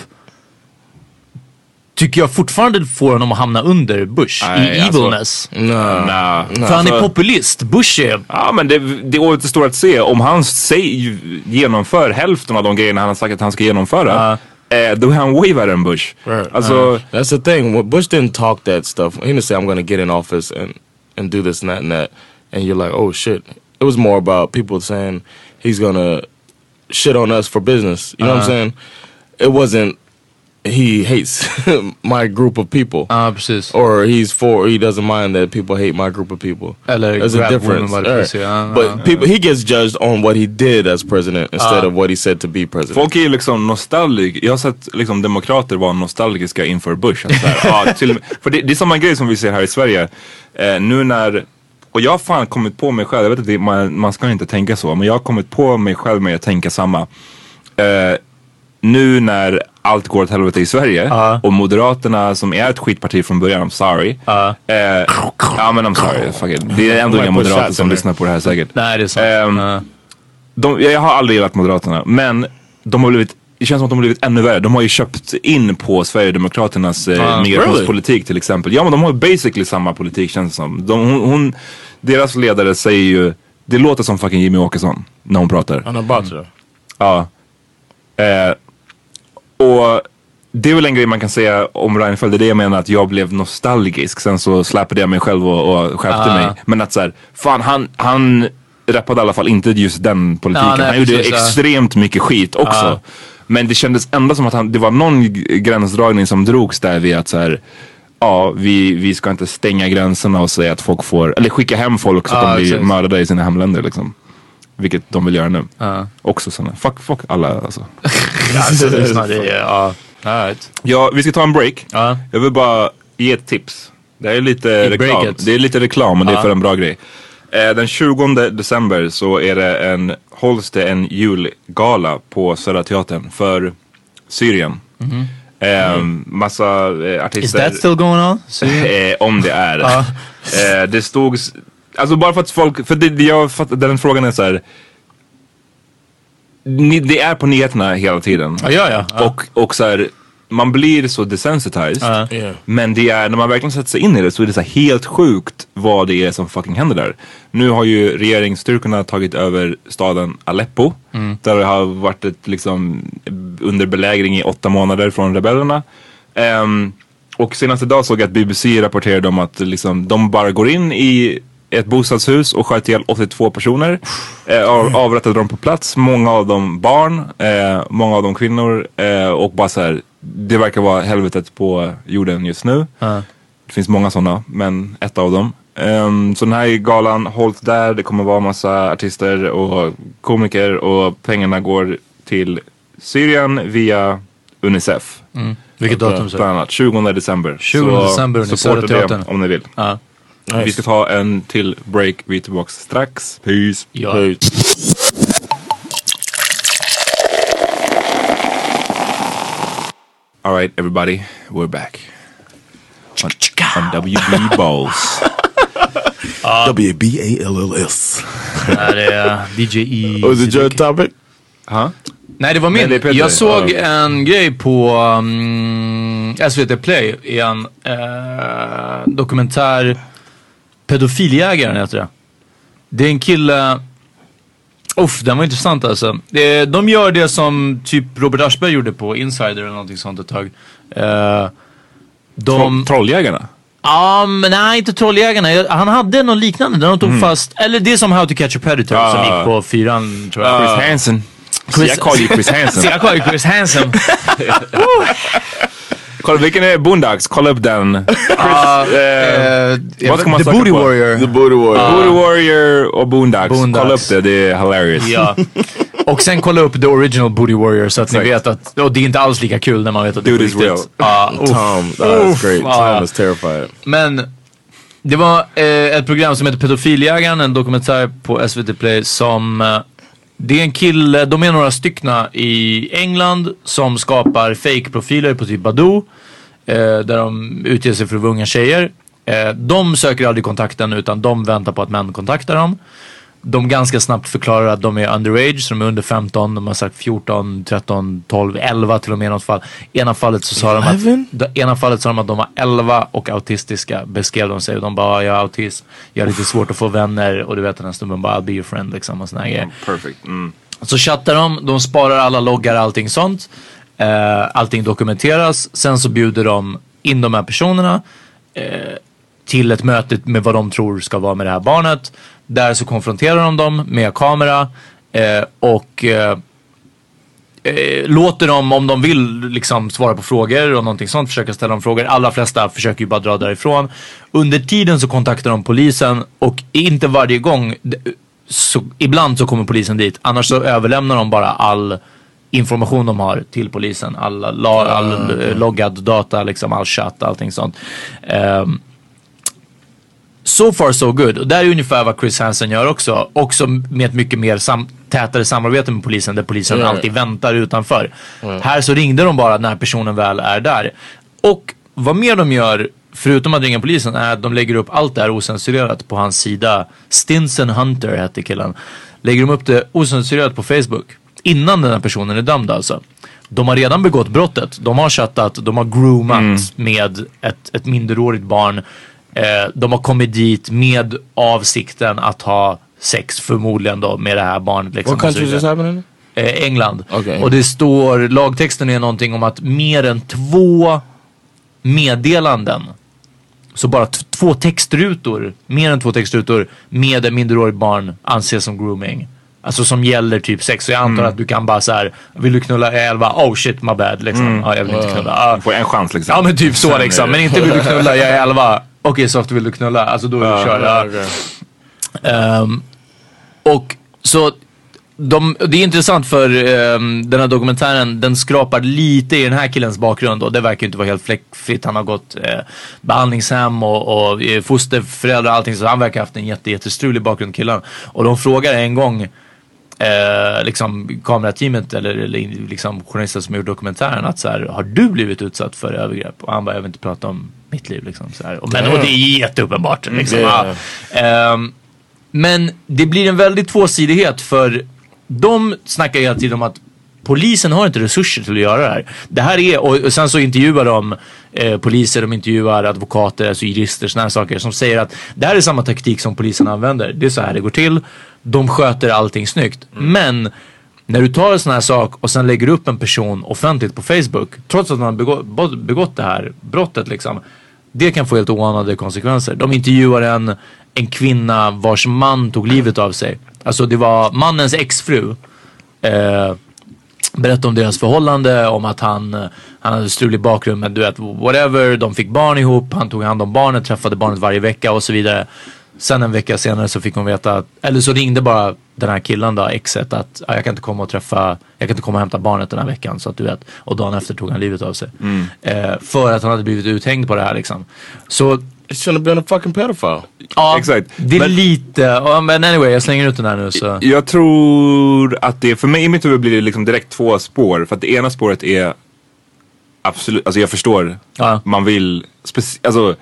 [1.97, 5.49] tycker jag fortfarande får honom att hamna under Bush Nej, i alltså- evilness.
[5.51, 5.59] No.
[5.73, 6.45] Nah.
[6.47, 7.63] För han är Alltså- populist.
[7.63, 8.23] Bush är...
[8.29, 9.99] Ja men det, det återstår att se.
[9.99, 14.37] Om han säg, genomför hälften av de grejerna han har sagt att han ska genomföra.
[14.69, 16.05] eh, då är han way värre än Bush.
[16.23, 16.47] Right.
[16.55, 17.89] Alltså, That's the thing.
[17.89, 19.13] Bush didn't talk that stuff.
[19.15, 20.73] He didn't say, "I'm going to get in office and
[21.17, 22.09] and do this and that and that,"
[22.53, 23.41] and you're like, "Oh shit."
[23.79, 25.21] It was more about people saying
[25.63, 26.27] he's going to
[26.89, 28.15] shit on us for business.
[28.19, 28.73] You know what I'm saying?
[29.39, 29.95] It wasn't
[30.67, 31.49] he hates
[32.01, 33.05] my group of people.
[33.09, 33.73] Ja, precis.
[33.73, 36.75] or he's for he doesn't mind that people hate my group of people.
[36.87, 37.91] Eller There's a grab difference.
[37.91, 38.21] women Right.
[38.23, 41.85] pussy, ja, but ja, people he gets judged on what he did as president instead
[41.85, 42.95] of what he said to be president.
[42.95, 44.39] folk är ju liksom nostalgiska.
[44.45, 47.25] Jag har sett liksom demokrater vara nostalgiska inför Bush.
[47.25, 49.61] Att så här, ja, till, för det, det är samma grej som vi ser här
[49.61, 50.07] i Sverige.
[50.53, 51.45] Eh, nu när,
[51.91, 54.31] och jag har fan kommit på mig själv, jag vet att det, man, man ska
[54.31, 56.99] inte tänka så, men jag har kommit på mig själv med att tänka samma.
[57.75, 58.17] Eh,
[58.81, 61.11] nu när allt går åt helvete i Sverige
[61.43, 64.09] och Moderaterna som är ett skitparti från början, I'm sorry.
[64.67, 64.75] Eh,
[65.57, 66.77] ja men I'm sorry, fuck it.
[66.77, 68.69] Det är ändå inga moderater som lyssnar på det här säkert.
[68.73, 69.59] Nej, det är sant.
[69.59, 69.81] Ja.
[70.55, 72.45] de, jag har aldrig gillat Moderaterna, men
[72.83, 74.59] de har blivit det känns som att de har blivit ännu värre.
[74.59, 78.73] De har ju köpt in på Sverigedemokraternas eh, Ah, migrationspolitik till exempel.
[78.73, 80.85] Ja men de har ju basically samma politik känns det som.
[80.85, 81.53] De, hon, hon,
[82.01, 83.33] deras ledare säger ju,
[83.65, 85.81] det låter som fucking Jimmy Åkesson när hon pratar.
[85.81, 86.35] I'm about to.
[86.97, 87.27] Ja.
[88.17, 88.55] Eh,
[89.57, 90.01] och
[90.51, 92.31] det är väl en grej man kan säga om Reinfeldt.
[92.31, 94.19] Det är det jag menar att jag blev nostalgisk.
[94.19, 96.35] Sen så släpade jag mig själv och, och skärpte Ah.
[96.35, 96.47] mig.
[96.65, 98.47] Men att så här, fan han, han
[98.87, 100.69] rappade i alla fall inte just den politiken.
[100.69, 102.85] Ja, nej, han gjorde extremt mycket skit också.
[102.85, 102.99] Ah.
[103.47, 105.33] Men det kändes ändå som att han, det var någon
[105.63, 107.61] gränsdragning som drogs där vid att så här,
[108.19, 111.97] Ja, vi, vi ska inte stänga gränserna och säga att folk får, eller skicka hem
[111.97, 114.13] folk så att Ja, de blir mördade i sina hemländer liksom.
[114.79, 115.63] Vilket de vill göra nu.
[115.77, 116.07] Ja.
[116.21, 117.85] Också sådana, fuck, fuck alla alltså.
[118.57, 119.93] Alltså, det är snart, det är, ja.
[120.23, 120.71] All right.
[120.83, 121.85] Ja, vi ska ta en break.
[121.91, 122.17] Ja.
[122.31, 123.91] Jag vill bara ge ett tips.
[124.17, 124.97] Det här är lite I reklam.
[125.21, 125.45] breaket.
[125.45, 126.97] Det är lite reklam men det är för en bra grej.
[127.51, 133.29] Eh, den 20 december så är det en, hålls det en julgala på Södra Teatern
[133.31, 133.73] för
[134.27, 134.79] Syrien.
[135.59, 137.03] Eh, massa eh, Mhm.
[137.15, 137.59] Is artister.
[137.59, 138.39] that still going on?
[138.85, 139.79] Eh, om det är.
[139.79, 141.37] eh, det stod,
[141.97, 144.61] alltså bara för att folk, för det, jag fattar, den frågan är så här.
[146.63, 148.57] Ni, det är på nyheterna hela tiden.
[148.63, 149.05] Ja, ja, ja.
[149.09, 149.25] Ja.
[149.25, 150.09] Och, och så här,
[150.49, 152.31] man blir så desensitized.
[152.31, 152.55] Yeah.
[152.65, 154.61] Men det är, när man verkligen sätter sig in i det så är det så
[154.61, 157.15] här helt sjukt vad det är som fucking händer där.
[157.51, 160.93] Nu har ju regeringsstyrkorna tagit över staden Aleppo.
[161.41, 163.05] Där det har varit ett liksom
[163.61, 165.83] under belägring i åtta månader från rebellerna.
[166.33, 166.93] Ehm,
[167.37, 170.91] och senast idag såg jag att BBC rapporterade om att liksom, de bara går in
[170.91, 171.39] i
[171.69, 173.99] ett bostadshus och sköt ihjäl 82 personer.
[174.45, 178.87] Eh, av- avrättade dem på plats, många av dem barn, eh, många av dem kvinnor
[178.95, 182.87] eh, och bara så här, det verkar vara helvetet på jorden just nu.
[183.67, 185.53] Det finns många sådana, men ett av dem.
[185.75, 191.21] Ehm, så den här galan hålls där, det kommer vara massa artister och komiker och
[191.21, 192.59] pengarna går till
[193.01, 194.19] Syrien via
[194.61, 195.21] Unicef.
[195.77, 196.29] Vilket datum?
[196.35, 197.57] Bland annat 20 december.
[197.59, 199.19] 20 december under supporta Södra Teatern.
[199.27, 199.61] det om ni vill.
[200.51, 200.57] Ja.
[200.65, 203.39] Vi ska ta en till break, vi är tillbaka strax.
[203.43, 203.87] Peace.
[203.91, 204.11] Ja.
[204.11, 205.03] Peace.
[210.43, 211.99] All right, everybody, we're back.
[213.23, 213.31] On,
[213.75, 215.19] on WB Balls.
[216.67, 218.23] W-B-A-L-L-S.
[218.67, 220.21] Där är DJI.
[220.21, 221.09] Was it your topic?
[221.67, 221.89] Huh?
[222.39, 222.89] Nej, det var min.
[222.89, 223.79] Nej, det jag såg Ja.
[223.79, 229.97] en grej på um, SVT Play i en eh, dokumentär.
[230.87, 232.07] Pedofiljägaren heter det.
[232.89, 233.79] Det är en kille.
[234.95, 236.19] Uff, den var intressant alltså.
[236.29, 240.27] Det, de gör det som typ Robert Aschberg gjorde på Insider eller någonting sånt ett
[240.27, 240.45] tag.
[240.95, 241.49] Eh,
[242.35, 242.57] de...
[242.59, 243.47] Troll, trolljägarna?
[243.81, 245.65] Ja, men nej inte Trolljägarna.
[245.69, 248.55] Han hade någon liknande där de tog fast, eller det är som How to catch
[248.55, 249.11] a predator Ah.
[249.11, 250.59] som gick på fyran tror jag.
[250.77, 251.23] Chris Hansen.
[251.75, 252.81] Chris- Jag kallar ju Chris Hansen.
[252.83, 253.93] Så jag kallar ju Chris Hansen.
[256.27, 257.27] Kolla vilken är Boondocks?
[257.27, 257.95] Kolla upp den.
[258.87, 260.77] Eh, vad ska man The Booty på?
[260.77, 261.19] Warrior.
[261.19, 261.91] The Booty Warrior.
[261.91, 263.49] Booty Warrior och Boondocks.
[263.49, 263.83] Boondocks.
[263.83, 265.07] Kolla upp det, det är hilarious.
[265.07, 265.35] Ja.
[266.05, 268.99] Och sen kolla upp The Original Booty Warrior så att ni vet att, och det
[268.99, 270.89] är inte alls lika kul när man vet att det är Dude på is riktigt.
[270.99, 271.33] real.
[271.43, 271.49] Uff.
[271.49, 272.07] Tom.
[272.07, 272.95] Oh, that's great.
[272.95, 273.67] Tom is terrified.
[273.83, 274.21] Men
[275.01, 279.79] det var eh, ett program som heter Pedofiljägaren, en dokumentär på SVT Play som eh,
[280.37, 285.59] det är en kille, de är några styckna i England som skapar fake-profiler på typ
[285.61, 286.05] Badoo.
[286.65, 288.91] Eh, där de utger sig för att vara unga tjejer.
[289.25, 292.77] Eh, de söker aldrig kontakten utan de väntar på att män kontaktar dem.
[293.41, 296.55] De ganska snabbt förklarar att de är underage, så de är under 15.
[296.55, 299.61] De har sagt 14, 13, 12, 11 till och med i något fall.
[299.93, 303.29] Ena fallet så sa de att, ena fallet sa de att de var 11 och
[303.29, 304.75] autistiska beskrev de sig.
[304.75, 307.61] Och de bara, jag har autism, jag har lite svårt att få vänner och du
[307.61, 309.69] vet den här snubben bara, I'll be your friend liksom och såna här grejer.
[309.85, 310.25] Perfect.
[310.25, 310.51] Mm.
[310.81, 313.49] Så chattar de, de sparar alla loggar, allting sånt.
[313.97, 315.69] Eh, allting dokumenteras.
[315.75, 318.01] Sen så bjuder de in de här personerna
[318.53, 318.63] eh,
[319.45, 322.11] till ett möte med vad de tror ska vara med det här barnet.
[322.47, 324.67] Där så konfronterar de dem med kamera
[325.11, 326.37] eh, och eh,
[327.63, 331.73] eh, låter dem, om de vill, liksom svara på frågor och någonting sånt, försöka ställa
[331.73, 332.05] dem frågor.
[332.05, 333.89] Allra flesta försöker ju bara dra därifrån.
[334.31, 337.75] Under tiden så kontaktar de polisen och inte varje gång,
[338.47, 340.19] så, ibland så kommer polisen dit.
[340.21, 341.97] Annars så överlämnar de bara all
[342.51, 344.15] information de har till polisen.
[344.15, 347.75] All, all eh, loggad data, liksom, all chatt, allting sånt.
[348.27, 348.79] Ehm,
[350.47, 351.37] So far so good.
[351.37, 353.29] Och där är ungefär vad Chris Hansen gör också.
[353.33, 358.13] Också med ett mycket mer sam tätare samarbete med polisen där polisen alltid väntar utanför.
[358.61, 360.91] Här så ringde de bara när personen väl är där.
[361.41, 365.15] Och vad mer de gör, förutom att ringa polisen, är att de lägger upp allt
[365.15, 366.87] det här osensurerat på hans sida.
[367.09, 368.73] Stinson Hunter hette killen.
[369.21, 371.05] Lägger de upp det osensurerat på Facebook.
[371.43, 373.01] Innan den här personen är dömd alltså.
[373.49, 374.77] De har redan begått brottet.
[374.81, 378.81] De har chattat, de har groomat med ett, ett minderårigt barn.
[379.37, 384.59] Eh, de har kommit dit med avsikten att ha sex förmodligen då med det här
[384.59, 384.95] barnet.
[384.95, 386.03] Liksom, What country is this happening in?
[386.35, 387.03] Eh, England.
[387.09, 387.43] Okej.
[387.43, 391.01] Och det står, lagtexten är någonting om att mer än två
[391.81, 392.83] meddelanden,
[393.73, 394.05] så bara
[394.39, 399.27] två textrutor, mer än två textrutor med ett minderårigt barn anses som grooming.
[399.61, 400.85] Alltså som gäller typ sex.
[400.85, 402.93] Så jag antar att du kan bara så här, vill du knulla?
[402.93, 404.61] Jag är 11, oh shit my bad liksom.
[404.65, 405.31] Ja, jag vill inte knulla.
[405.31, 405.61] Ah.
[405.61, 406.35] Får en chans liksom.
[406.35, 407.31] Ja men typ så liksom.
[407.31, 408.81] Men inte vill du knulla, jag är 11.
[409.07, 410.05] Okej så ofta vill du knulla?
[410.05, 411.05] Alltså då är vi körda.
[412.23, 412.83] Ehm,
[413.63, 414.51] och så
[415.17, 419.67] de, det är intressant för ehm, den här dokumentären, den skrapar lite i den här
[419.67, 421.85] killens bakgrund och det verkar inte vara helt fläckfritt.
[421.85, 422.59] Han har gått eh,
[423.01, 427.21] behandlingshem och, och eh, fosterföräldrar och allting så han verkar ha haft en jätte, jättestrulig
[427.21, 427.81] bakgrund killen.
[428.05, 429.21] Och de frågar en gång
[429.99, 435.09] eh, liksom kamerateamet eller, eller liksom journalister som gjort dokumentären att så här, har du
[435.09, 436.43] blivit utsatt för övergrepp?
[436.43, 438.31] Och han bara, jag vill inte prata om mitt liv liksom.
[438.33, 438.63] Så här.
[438.63, 440.07] Och, men, och det är jätteuppenbart.
[440.11, 440.39] Liksom.
[440.39, 440.65] Ja.
[441.13, 441.19] Ja.
[441.19, 441.73] Ehm,
[442.31, 444.85] men det blir en väldig tvåsidighet för
[445.27, 446.75] de snackar hela tiden om att
[447.23, 449.05] polisen har inte resurser till att göra det här.
[449.27, 451.15] Det här är, och sen så intervjuar de
[451.53, 455.55] eh, poliser, de intervjuar advokater, alltså jurister, sådana här saker som säger att det här
[455.55, 457.13] är samma taktik som polisen använder.
[457.13, 457.99] Det är så här det går till.
[458.41, 459.87] De sköter allting snyggt.
[459.91, 460.51] Men
[461.09, 464.01] när du tar en sån här sak och sen lägger upp en person offentligt på
[464.01, 467.39] Facebook, trots att man har begått, begått det här brottet liksom.
[467.91, 469.55] Det kan få helt oanade konsekvenser.
[469.55, 470.55] De intervjuar en,
[470.93, 473.39] en kvinna vars man tog livet av sig.
[473.63, 475.35] Alltså det var mannens exfru.
[476.01, 476.53] Eh,
[477.33, 479.33] berättade om deras förhållande, om att han,
[479.79, 483.41] han hade strulig bakgrund men du vet whatever, de fick barn ihop, han tog hand
[483.41, 485.47] om barnet, träffade barnet varje vecka och så vidare.
[485.97, 489.19] Sen en vecka senare så fick hon veta, att, eller så ringde bara den här
[489.19, 492.15] killen då, exet att "Ja, jag kan inte komma och träffa, jag kan inte komma
[492.15, 493.59] och hämta barnet den här veckan så att du vet.
[493.75, 495.09] Och dagen efter tog han livet av sig.
[495.61, 497.85] Eh, för att han hade blivit uthängd på det här liksom.
[498.27, 498.53] Så
[498.89, 500.21] It shouldn't have been a fucking pedophile.
[500.55, 501.11] ja, Exakt.
[501.15, 503.97] det är Men- lite, men anyway jag slänger ut den här nu så.
[504.01, 507.85] Jag tror att det, för mig i mitt huvud blir det liksom direkt två spår.
[507.85, 508.93] För att det ena spåret är
[510.01, 511.17] absolut, alltså jag förstår.
[511.37, 511.61] Ja.
[511.65, 512.25] Man vill,
[512.83, 513.15] alltså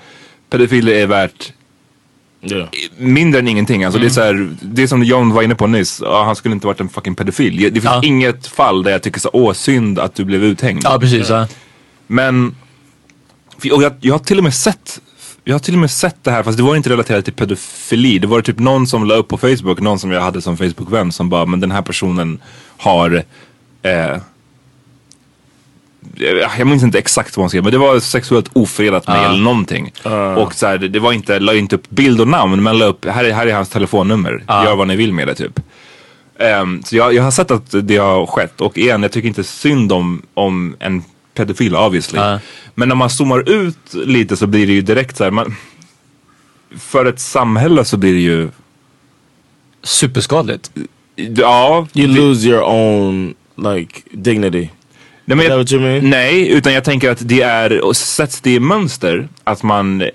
[0.50, 1.54] pedofiler är värt
[2.52, 2.68] Yeah.
[2.98, 3.84] mindre än ingenting.
[3.84, 4.08] Alltså Mm.
[4.08, 6.00] det är så här, det är som John var inne på nyss.
[6.04, 7.58] Ja, han skulle inte varit en fucking pedofil.
[7.58, 8.02] Det finns Ja.
[8.04, 10.82] inget fall där jag tycker så, åh synd att du blev uthängd.
[10.84, 11.30] Ja precis.
[11.30, 11.48] Ja.
[12.08, 12.56] Men,
[13.72, 15.02] och jag, jag har till och med sett
[15.48, 18.20] jag har till och med sett det här fast det var inte relaterat till pedofili.
[18.20, 21.12] Det var typ någon som la upp på Facebook, någon som jag hade som Facebook-vän
[21.12, 22.40] som bara, men den här personen
[22.78, 23.24] har
[23.82, 24.18] eh,
[26.58, 29.92] jag minns inte exakt vad hon skrev men det var sexuellt ofredat mig eller någonting.
[30.36, 32.86] Och så här, det- det var inte, la inte upp bild och namn men la
[32.86, 34.44] upp, här är, här är hans telefonnummer.
[34.66, 35.60] Gör vad ni vill med det typ.
[36.40, 39.44] Ehm, så jag, jag har sett att det har skett och igen, jag tycker inte
[39.44, 42.20] synd om, om en pedofil obviously.
[42.76, 45.56] Men när man zoomar ut lite så blir det ju direkt så här, man,
[46.80, 48.50] för ett samhälle så blir det ju,
[49.84, 50.72] Superskadligt.
[51.16, 51.88] ja.
[51.94, 54.70] You lose your own like dignity.
[55.26, 60.02] Nej, jag, nej, utan jag tänker att det är, sätts det i mönster att man
[60.02, 60.08] eh,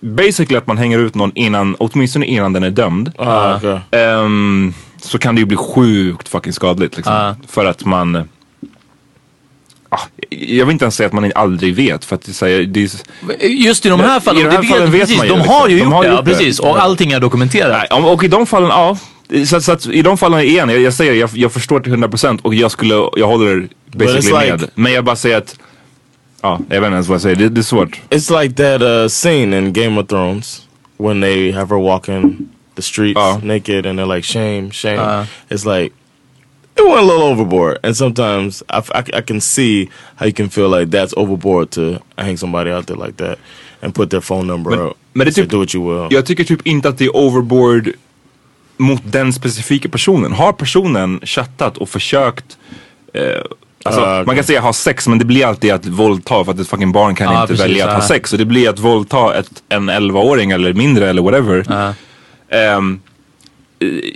[0.00, 3.12] Basically att man hänger ut någon innan, åtminstone innan den är dömd.
[3.18, 3.78] Ah, okay.
[3.90, 7.14] ehm, så kan det ju bli sjukt fucking skadligt liksom.
[7.14, 7.36] Ja.
[7.48, 8.28] För att man
[9.88, 9.98] ah,
[10.30, 13.46] Jag vill inte ens säga att man aldrig vet för att det, säger, det är,
[13.46, 15.38] Just i de här I fallen, de här det fallen vet precis, man ju, de
[15.38, 15.54] liksom.
[15.54, 16.30] har ju De gjort har det, gjort ja, det.
[16.30, 16.58] precis.
[16.58, 17.86] Och allting är dokumenterat.
[17.90, 18.98] Nej, och i de fallen, ja.
[19.46, 22.40] Så, så att i de fallen igen, jag, jag säger jag, jag förstår till 100%
[22.42, 24.70] och jag skulle, jag håller basically like- med.
[24.74, 25.58] Men jag bara säger att,
[26.42, 28.00] ja, jag vet inte ens vad jag säger, det, det är svårt.
[28.10, 30.66] It's like that uh, scene in Game of Thrones
[30.98, 33.44] when they have her walking the streets Uh.
[33.44, 34.98] naked and they're like shame, shame.
[34.98, 35.24] Uh.
[35.48, 35.94] It's like
[36.76, 40.48] it went a little overboard, and sometimes I, I I can see how you can
[40.50, 43.38] feel like that's overboard to hang somebody out there like that
[43.82, 44.96] and put their phone number Men- out.
[45.12, 46.14] men det Say, typ- do what you will.
[46.16, 47.92] Jag tycker typ inte att det är overboard
[48.76, 50.32] mot den specifika personen.
[50.32, 52.58] Har personen chattat och försökt
[53.14, 53.22] eh,
[53.84, 54.24] Alltså, okej.
[54.26, 56.92] Man kan säga ha sex men det blir alltid att våldta för att ett fucking
[56.92, 58.30] barn kan Ja, inte precis, välja att ha sex.
[58.30, 61.64] Så det blir att våldta ett, en 11-åring eller mindre eller whatever.
[62.48, 62.80] Eh,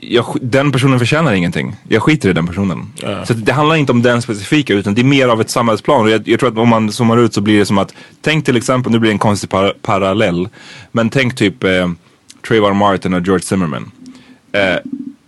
[0.02, 1.76] jag, den personen förtjänar ingenting.
[1.88, 2.92] Jag skiter i den personen.
[3.24, 6.00] Så det handlar inte om den specifika utan det är mer av ett samhällsplan.
[6.00, 8.44] Och jag, jag tror att om man zoomar ut så blir det som att, tänk
[8.44, 10.48] till exempel, nu blir det en konstig par parallell.
[10.92, 11.90] Men tänk typ eh,
[12.48, 13.90] Trayvon Martin och George Zimmerman.
[14.52, 14.76] Eh,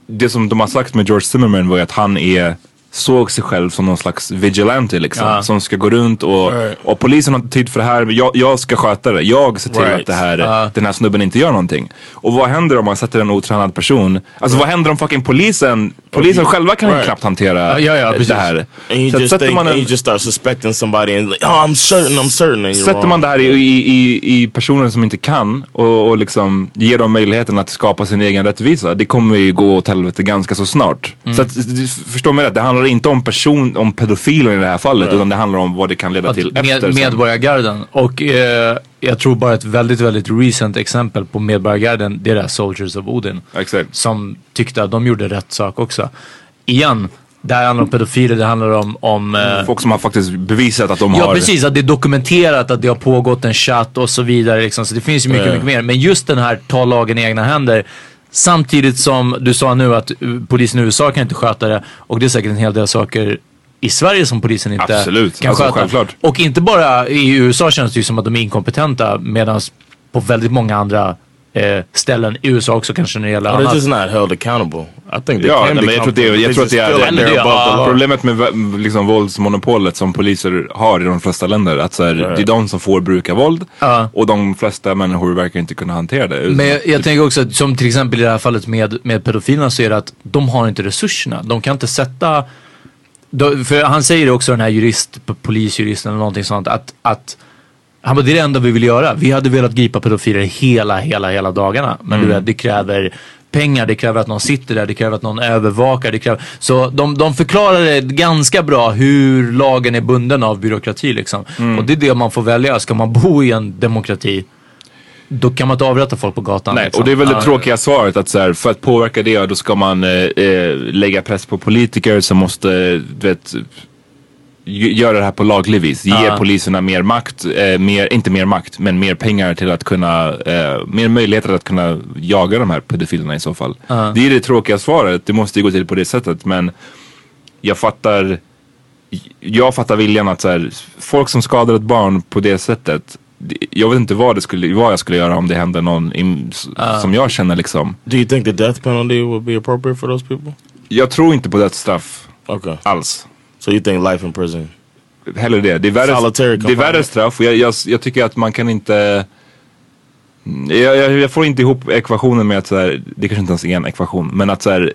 [0.06, 2.56] det som de har sagt med George Zimmerman var att han är
[2.96, 5.26] såg sig själv som någon slags vigilante liksom.
[5.28, 5.42] Ja.
[5.42, 6.78] Som ska gå runt och, Right.
[6.84, 8.06] och polisen har inte tid för det här.
[8.10, 9.22] Jag, jag ska sköta det.
[9.22, 10.00] Jag ser till Right.
[10.00, 10.70] att det här, Ja.
[10.74, 11.90] den här snubben inte gör någonting.
[12.12, 14.20] Och vad händer om man sätter en otränad person?
[14.38, 17.04] Alltså vad händer om fucking polisen, polisen själva kan Right.
[17.04, 18.66] knappt hantera Ja, ja, det här.
[18.90, 21.18] And you Så att just sätter think, man and en, you just start suspecting somebody
[21.18, 23.08] and like, oh, I'm certain, I'm certain, and Sätter wrong.
[23.08, 26.98] man det här i, i, i, i personer som inte kan och, och liksom ger
[26.98, 28.94] dem möjligheten att skapa sin egen rättvisa.
[28.94, 31.14] Det kommer ju gå åt helvete ganska så snart.
[31.24, 31.36] Mm.
[31.36, 34.66] Så att, du förstår mig rätt, det handlar inte om person, om pedofiler i det
[34.66, 36.92] här fallet utan det handlar om vad det kan leda till Med, efter.
[36.92, 37.84] medborgargarden.
[37.92, 42.40] Och eh, jag tror bara ett väldigt, väldigt recent exempel på medborgargarden, det är det
[42.40, 43.40] här Soldiers of Odin.
[43.54, 43.94] Exakt.
[43.94, 46.10] Som tyckte att de gjorde rätt sak också.
[46.66, 47.08] Igen,
[47.42, 50.90] det här handlar om pedofiler, det handlar om, om eh, Folk som har faktiskt bevisat
[50.90, 51.34] att de Ja har...
[51.34, 54.60] precis, att det är dokumenterat att det har pågått en chatt och så vidare.
[54.60, 54.86] Liksom.
[54.86, 55.52] Så det finns ju mycket, Ja.
[55.52, 55.82] mycket mer.
[55.82, 57.84] Men just den här ta lagen i egna händer.
[58.30, 61.84] Samtidigt som du sa nu att uh, polisen i USA kan inte sköta det.
[61.88, 63.38] Och det är säkert en hel del saker
[63.80, 65.40] i Sverige som polisen inte Absolut.
[65.40, 65.78] kan Alltså, sköta.
[65.78, 66.16] självklart.
[66.20, 69.18] Och inte bara i USA känns det ju som att de är inkompetenta.
[69.18, 69.60] Medan
[70.12, 71.16] på väldigt många andra
[71.52, 73.74] eh, ställen i USA också kanske när det gäller But they're annat.
[73.74, 74.80] just not held accountable.
[74.80, 76.78] I think they Ja, can nej, be men jag tror, det, jag tror att det
[76.78, 77.84] är, det det, ja.
[77.88, 78.36] Problemet med
[78.80, 82.68] liksom, våldsmonopolet som poliser har i de flesta länder, att så här, det är de
[82.68, 84.08] som får bruka våld Ja.
[84.12, 86.50] och de flesta människor verkar inte kunna hantera det.
[86.50, 89.24] Men jag, jag tänker också att som till exempel i det här fallet med, med
[89.24, 91.42] pedofilerna så är det att de har inte resurserna.
[91.42, 92.44] De kan inte sätta
[93.30, 97.36] då, för han säger också den här jurist, polisjuristen eller någonting sånt att, att
[98.06, 99.14] han bara, det är det enda vi vill göra.
[99.14, 101.98] Vi hade velat gripa pedofiler hela, hela, hela dagarna.
[102.02, 103.14] Men du vet, det kräver
[103.50, 106.12] pengar, det kräver att någon sitter där, det kräver att någon övervakar.
[106.12, 106.42] Det kräver...
[106.58, 111.44] Så de, de förklarar det ganska bra hur lagen är bunden av byråkrati liksom.
[111.58, 111.78] Mm.
[111.78, 112.80] Och det är det man får välja.
[112.80, 114.44] Ska man bo i en demokrati,
[115.28, 116.74] då kan man inte avrätta folk på gatan.
[116.74, 117.00] Nej, liksom.
[117.00, 119.54] och det är väl det tråkiga svaret att så här, för att påverka det då
[119.54, 122.68] ska man eh, eh, lägga press på politiker som måste,
[123.18, 123.54] du vet,
[124.64, 126.04] göra det här på laglig vis.
[126.04, 126.36] Ge Ja.
[126.38, 130.86] poliserna mer makt, eh, mer, inte mer makt, men mer pengar till att kunna, eh,
[130.86, 133.76] mer möjligheter att kunna jaga de här pedofilerna i så fall.
[133.88, 136.70] Det är det tråkiga svaret, det måste ju gå till på det sättet men
[137.60, 138.38] jag fattar
[139.40, 143.18] jag fattar viljan att så här, folk som skadar ett barn på det sättet
[143.70, 146.48] jag vet inte vad, det skulle, vad jag skulle göra om det hände någon im,
[146.50, 146.68] s-
[147.02, 147.96] som jag känner liksom.
[148.04, 150.52] Do you think the death penalty would be appropriate for those people?
[150.88, 152.76] Jag tror inte på dödsstraff Okay.
[152.82, 153.26] alls.
[153.58, 154.68] So you think life in prison?
[155.36, 155.78] Heller det.
[155.78, 159.24] Det är värre, det är värre straff jag, jag, jag tycker att man kan inte
[160.68, 163.64] jag, jag, jag får inte ihop ekvationen med att så här, det kanske inte ens
[163.64, 164.92] är en ekvation, men att så här,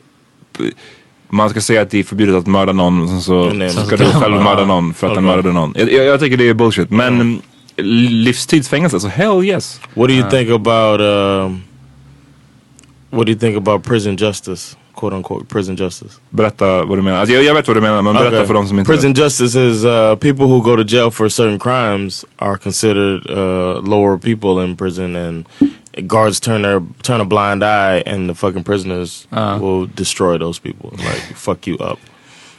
[1.30, 3.97] man ska säga att det är förbjudet att mörda någon och sen så, så ska
[3.97, 5.36] du själv mörda någon för att den Okej.
[5.36, 5.73] mördade någon.
[5.77, 6.89] Jag, jag, jag tycker det är bullshit.
[6.89, 7.41] Men
[7.84, 9.80] livstidsfängelse, så hell yes.
[9.94, 11.63] What do you think about um,
[13.10, 16.13] what do you think about prison justice, quote unquote prison justice?
[16.30, 17.20] Berätta vad du menar.
[17.20, 18.48] Alltså, jag, jag vet vad du menar men berätta Okay.
[18.48, 21.60] för de som inte Prison justice is uh, people who go to jail for certain
[21.60, 25.46] crimes are considered uh, lower people in prison, and
[26.08, 30.89] guards turn their turn a blind eye, and the fucking prisoners will destroy those people,
[30.91, 32.00] like fuck you up,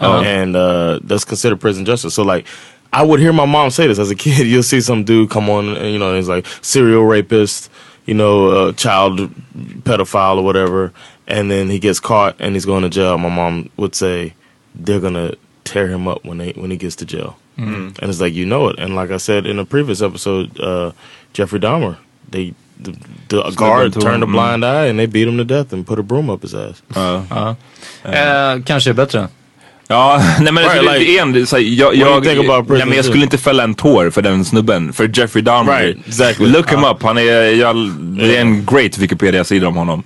[0.00, 2.14] and uh, that's considered prison justice.
[2.14, 2.46] So like.
[2.92, 4.46] I would hear my mom say this as a kid.
[4.52, 7.70] You'll see some dude come on, and you know, he's like serial rapist,
[8.06, 9.30] you know, uh, child
[9.84, 10.92] pedophile or whatever,
[11.26, 13.16] and then he gets caught and he's going to jail.
[13.18, 14.34] My mom would say,
[14.74, 17.36] they're gonna tear him up when they when he gets to jail,
[18.00, 18.78] and it's like you know it.
[18.78, 20.92] And like I said in a previous episode, uh,
[21.32, 21.96] Jeffrey Dahmer,
[22.30, 22.92] they the,
[23.28, 25.98] the guard to turned a blind eye and they beat him to death and put
[25.98, 26.82] a broom up his ass.
[28.04, 29.28] Eh, kanske är bättre.
[29.88, 32.24] Ja, nej men Right, like- det är en, det är så här, jag, jag,
[32.68, 35.78] nej, men jag skulle inte fälla en tår för den snubben, för Jeffrey Dahmer.
[35.82, 36.46] Right, exactly.
[36.46, 37.22] Look him up, han är,
[37.60, 40.02] jag, det är en great Wikipedia-sida om honom.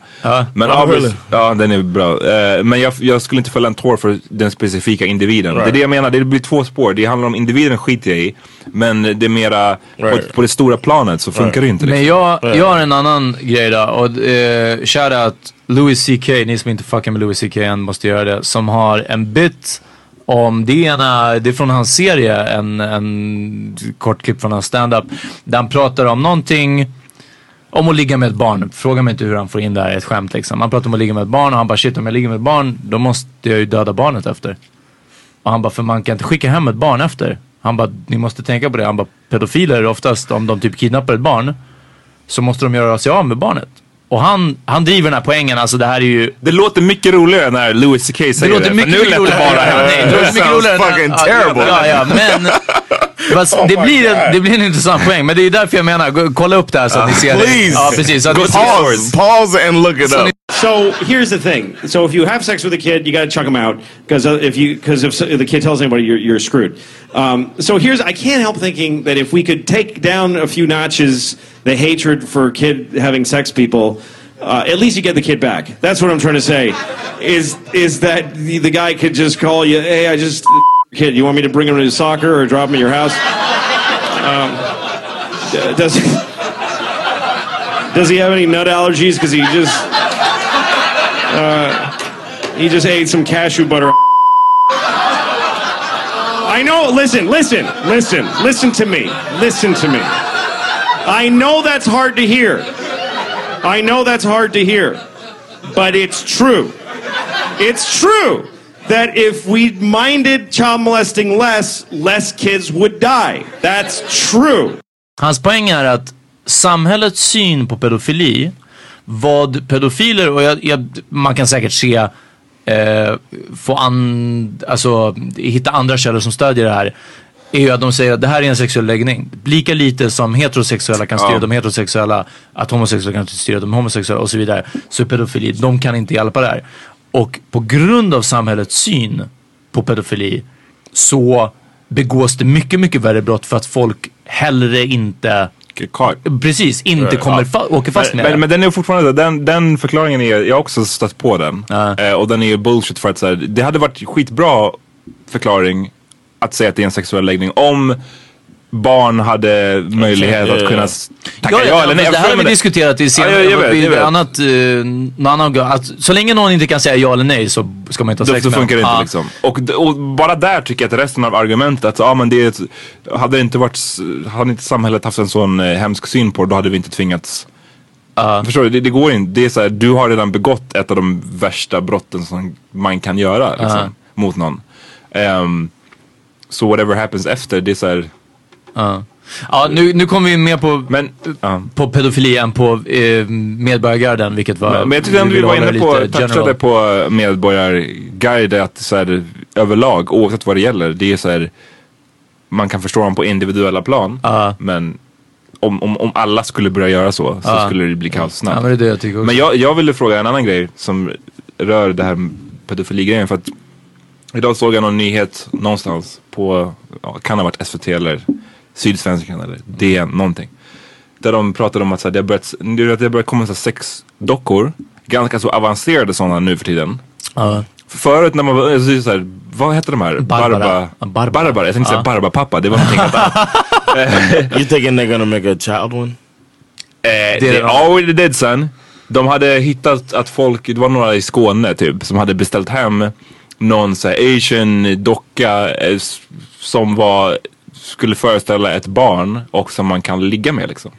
[0.55, 1.11] Men Oh, ja, really?
[1.31, 2.11] ja, den är bra.
[2.13, 5.55] Eh, men jag, jag skulle inte fälla en tår för den specifika individen.
[5.55, 5.75] Det är Right.
[5.75, 6.95] det jag menar, det blir två spår.
[6.95, 8.35] Det handlar om individen skiter jag i,
[8.67, 10.27] men det är mera Right.
[10.29, 11.87] på, på det stora planet så funkar det inte.
[11.87, 12.17] Men Liksom.
[12.43, 13.83] jag, jag har en annan grej då.
[13.83, 18.25] Och eh, shoutout Louis CK, ni som inte fuckar med Louis CK än måste göra
[18.25, 18.45] det.
[18.45, 19.83] Som har en bit
[20.27, 24.67] om, det är, ena, det är från hans serie, en, en kort klipp från hans
[24.67, 25.05] standup.
[25.45, 26.93] Där han pratar om någonting
[27.71, 28.71] om att ligga med ett barn.
[28.73, 30.61] Fråga mig inte hur han får in det här i ett skämt liksom.
[30.61, 32.29] Han pratar om att ligga med ett barn och han bara shit om jag ligger
[32.29, 34.57] med ett barn då måste jag ju döda barnet efter.
[35.43, 37.39] Och han bara för man kan inte skicka hem ett barn efter.
[37.61, 38.85] Han bara ni måste tänka på det.
[38.85, 41.55] Han bara pedofiler oftast om de typ kidnappar ett barn
[42.27, 43.69] så måste de göra sig av med barnet.
[44.09, 47.15] Och han, han driver den här poängen, alltså det här är ju Det låter mycket
[47.15, 48.49] roligare när Louis CK säger det det.
[48.49, 50.79] låter för mycket, nu lät det bara nej, det låter mycket roligare.
[50.79, 51.65] fucking terrible.
[51.69, 52.49] Ja, ja, men
[53.35, 55.27] fast det, blir en, det blir en intressant poäng.
[55.27, 57.37] Men det är därför jag menar, gå, kolla upp det här så att ni ser
[57.37, 57.43] det.
[57.43, 57.73] Please.
[57.73, 58.23] Ja, precis.
[58.23, 60.27] Så att ni Pause, pause and look it så up.
[60.27, 61.77] ni, So here's the thing.
[61.89, 63.77] So if you have sex with a kid, you got to chuck him out
[64.07, 66.79] because if you because if, if the kid tells anybody, you're, you're screwed.
[67.15, 70.67] Um, so here's I can't help thinking that if we could take down a few
[70.67, 74.01] notches the hatred for kid having sex people.
[74.41, 75.81] Uh, at least you get the kid back.
[75.81, 76.75] That's what I'm trying to say.
[77.21, 79.81] Is is that the, the guy could just call you?
[79.81, 80.45] Hey, I just
[80.97, 81.17] kid.
[81.17, 83.13] You want me to bring him to soccer or drop him at your house?
[84.27, 84.57] Um,
[85.77, 85.95] does
[87.95, 89.15] does he have any nut allergies?
[89.15, 89.73] Because he just
[92.57, 93.93] he just ate some cashew butter.
[96.49, 99.11] I know, listen, listen, listen, listen to me.
[99.39, 100.01] Listen to me.
[100.01, 102.61] I know that's hard to hear.
[103.63, 104.95] I know that's hard to hear.
[105.75, 106.73] But it's true.
[107.59, 108.49] It's true
[108.89, 113.45] that if we minded child molesting less, less kids would die.
[113.63, 114.71] That's true.
[115.21, 116.15] hans poäng är att
[116.47, 118.53] samhällets syn på pedofili,
[119.05, 121.97] vad pedofiler, och jag, jag, man kan säkert se,
[122.65, 123.15] eh,
[123.57, 126.95] få an, alltså, hitta andra källor som stödjer det här,
[127.53, 129.31] är ju att de säger att det här är en sexuell läggning.
[129.45, 134.31] Lika lite som heterosexuella kan styra de heterosexuella, att homosexuella kan styra de homosexuella och
[134.31, 134.67] så vidare.
[134.89, 136.65] Så pedofili, de kan inte hjälpa det här.
[137.17, 139.23] Och på grund av samhällets syn
[139.73, 140.43] på pedofili
[140.93, 141.53] så
[141.89, 145.49] begås det mycket, mycket värre brott för att folk hellre inte,
[146.43, 148.39] precis, inte kommer fa- åker fast med men, det.
[148.39, 151.65] men den är fortfarande, den, den förklaringen är, jag har också stött på den.
[151.69, 151.99] Ja.
[151.99, 154.71] Eh, och den är ju bullshit för att så här, det hade varit skitbra
[155.29, 155.93] förklaring
[156.39, 157.95] att säga att det är en sexuell läggning om
[158.71, 160.87] barn hade möjlighet att kunna
[161.41, 162.09] tacka ja, eller nej.
[162.11, 164.03] Det här har vi men- diskuterat i senare, Ja, jag- jag vet, i jag vet.
[164.03, 165.61] annat, eh, annan.
[165.61, 168.27] Att så länge någon inte kan säga ja eller nej så ska man inte ha
[168.27, 169.01] sex då med funkar det inte Ja.
[169.01, 169.27] liksom.
[169.43, 172.49] Och, och bara där tycker jag att resten av argumentet, att ja, men det är
[172.49, 172.61] ett,
[173.17, 173.79] hade det inte varit,
[174.29, 176.91] hade inte samhället haft en sån eh, hemsk syn på det, då hade vi inte
[176.91, 177.47] tvingats
[178.45, 178.71] Förstår du?
[178.71, 179.41] Det, det går inte.
[179.41, 183.01] Det är så här, du har redan begått ett av de värsta brotten som man
[183.01, 184.61] kan göra liksom, mot någon.
[185.11, 185.71] Ehm,
[186.49, 188.05] så whatever happens efter, det är så här,
[188.77, 189.05] Ja,
[189.51, 191.11] ja nu, nu kommer vi mer på, men,
[191.41, 191.63] ja.
[191.75, 193.27] på pedofili än på eh,
[193.59, 194.71] Medborgargarden vilket var...
[194.71, 199.25] Men, men jag tyckte ändå vi var inne på, touchade på medborgarguide att så här,
[199.55, 201.51] överlag, oavsett vad det gäller, det är så här,
[202.49, 204.55] man kan förstå dem på individuella plan, Ja.
[204.59, 204.99] men
[205.61, 207.67] om, om, om alla skulle börja göra så, så Ja.
[207.67, 208.57] skulle det bli kaos snabbt.
[208.57, 209.27] Ja men det är det jag tycker också.
[209.27, 211.11] Men jag, jag ville fråga en annan grej som
[211.59, 212.29] rör det här
[212.67, 213.29] pedofiligrejen.
[213.29, 213.49] För att
[214.35, 218.21] idag såg jag någon nyhet någonstans på, ja, kan ha varit SVT eller
[218.77, 220.49] Sydsvenskan eller DN, någonting.
[221.19, 222.55] Där de pratade om att så här, det har börjat,
[222.99, 224.73] det har börjat komma så sex dockor.
[225.07, 226.99] Ganska så avancerade sådana nu för tiden.
[227.35, 230.21] För Förut när man var, så, så här, vad hette de här?
[230.21, 230.59] Barbara.
[230.59, 231.31] Barba, Barbara.
[231.31, 231.67] Barbara.
[231.67, 233.49] Jag tänkte säga Barbapappa, det var någonting helt annat.
[234.57, 236.13] You thinking they're gonna make a child one?
[237.01, 238.69] Det är they already did son.
[239.09, 243.11] De hade hittat att folk, det var några i Skåne typ, som hade beställt hem
[243.59, 245.99] någon så här asian docka eh,
[246.61, 247.39] som var,
[247.87, 250.91] skulle föreställa ett barn och som man kan ligga med liksom.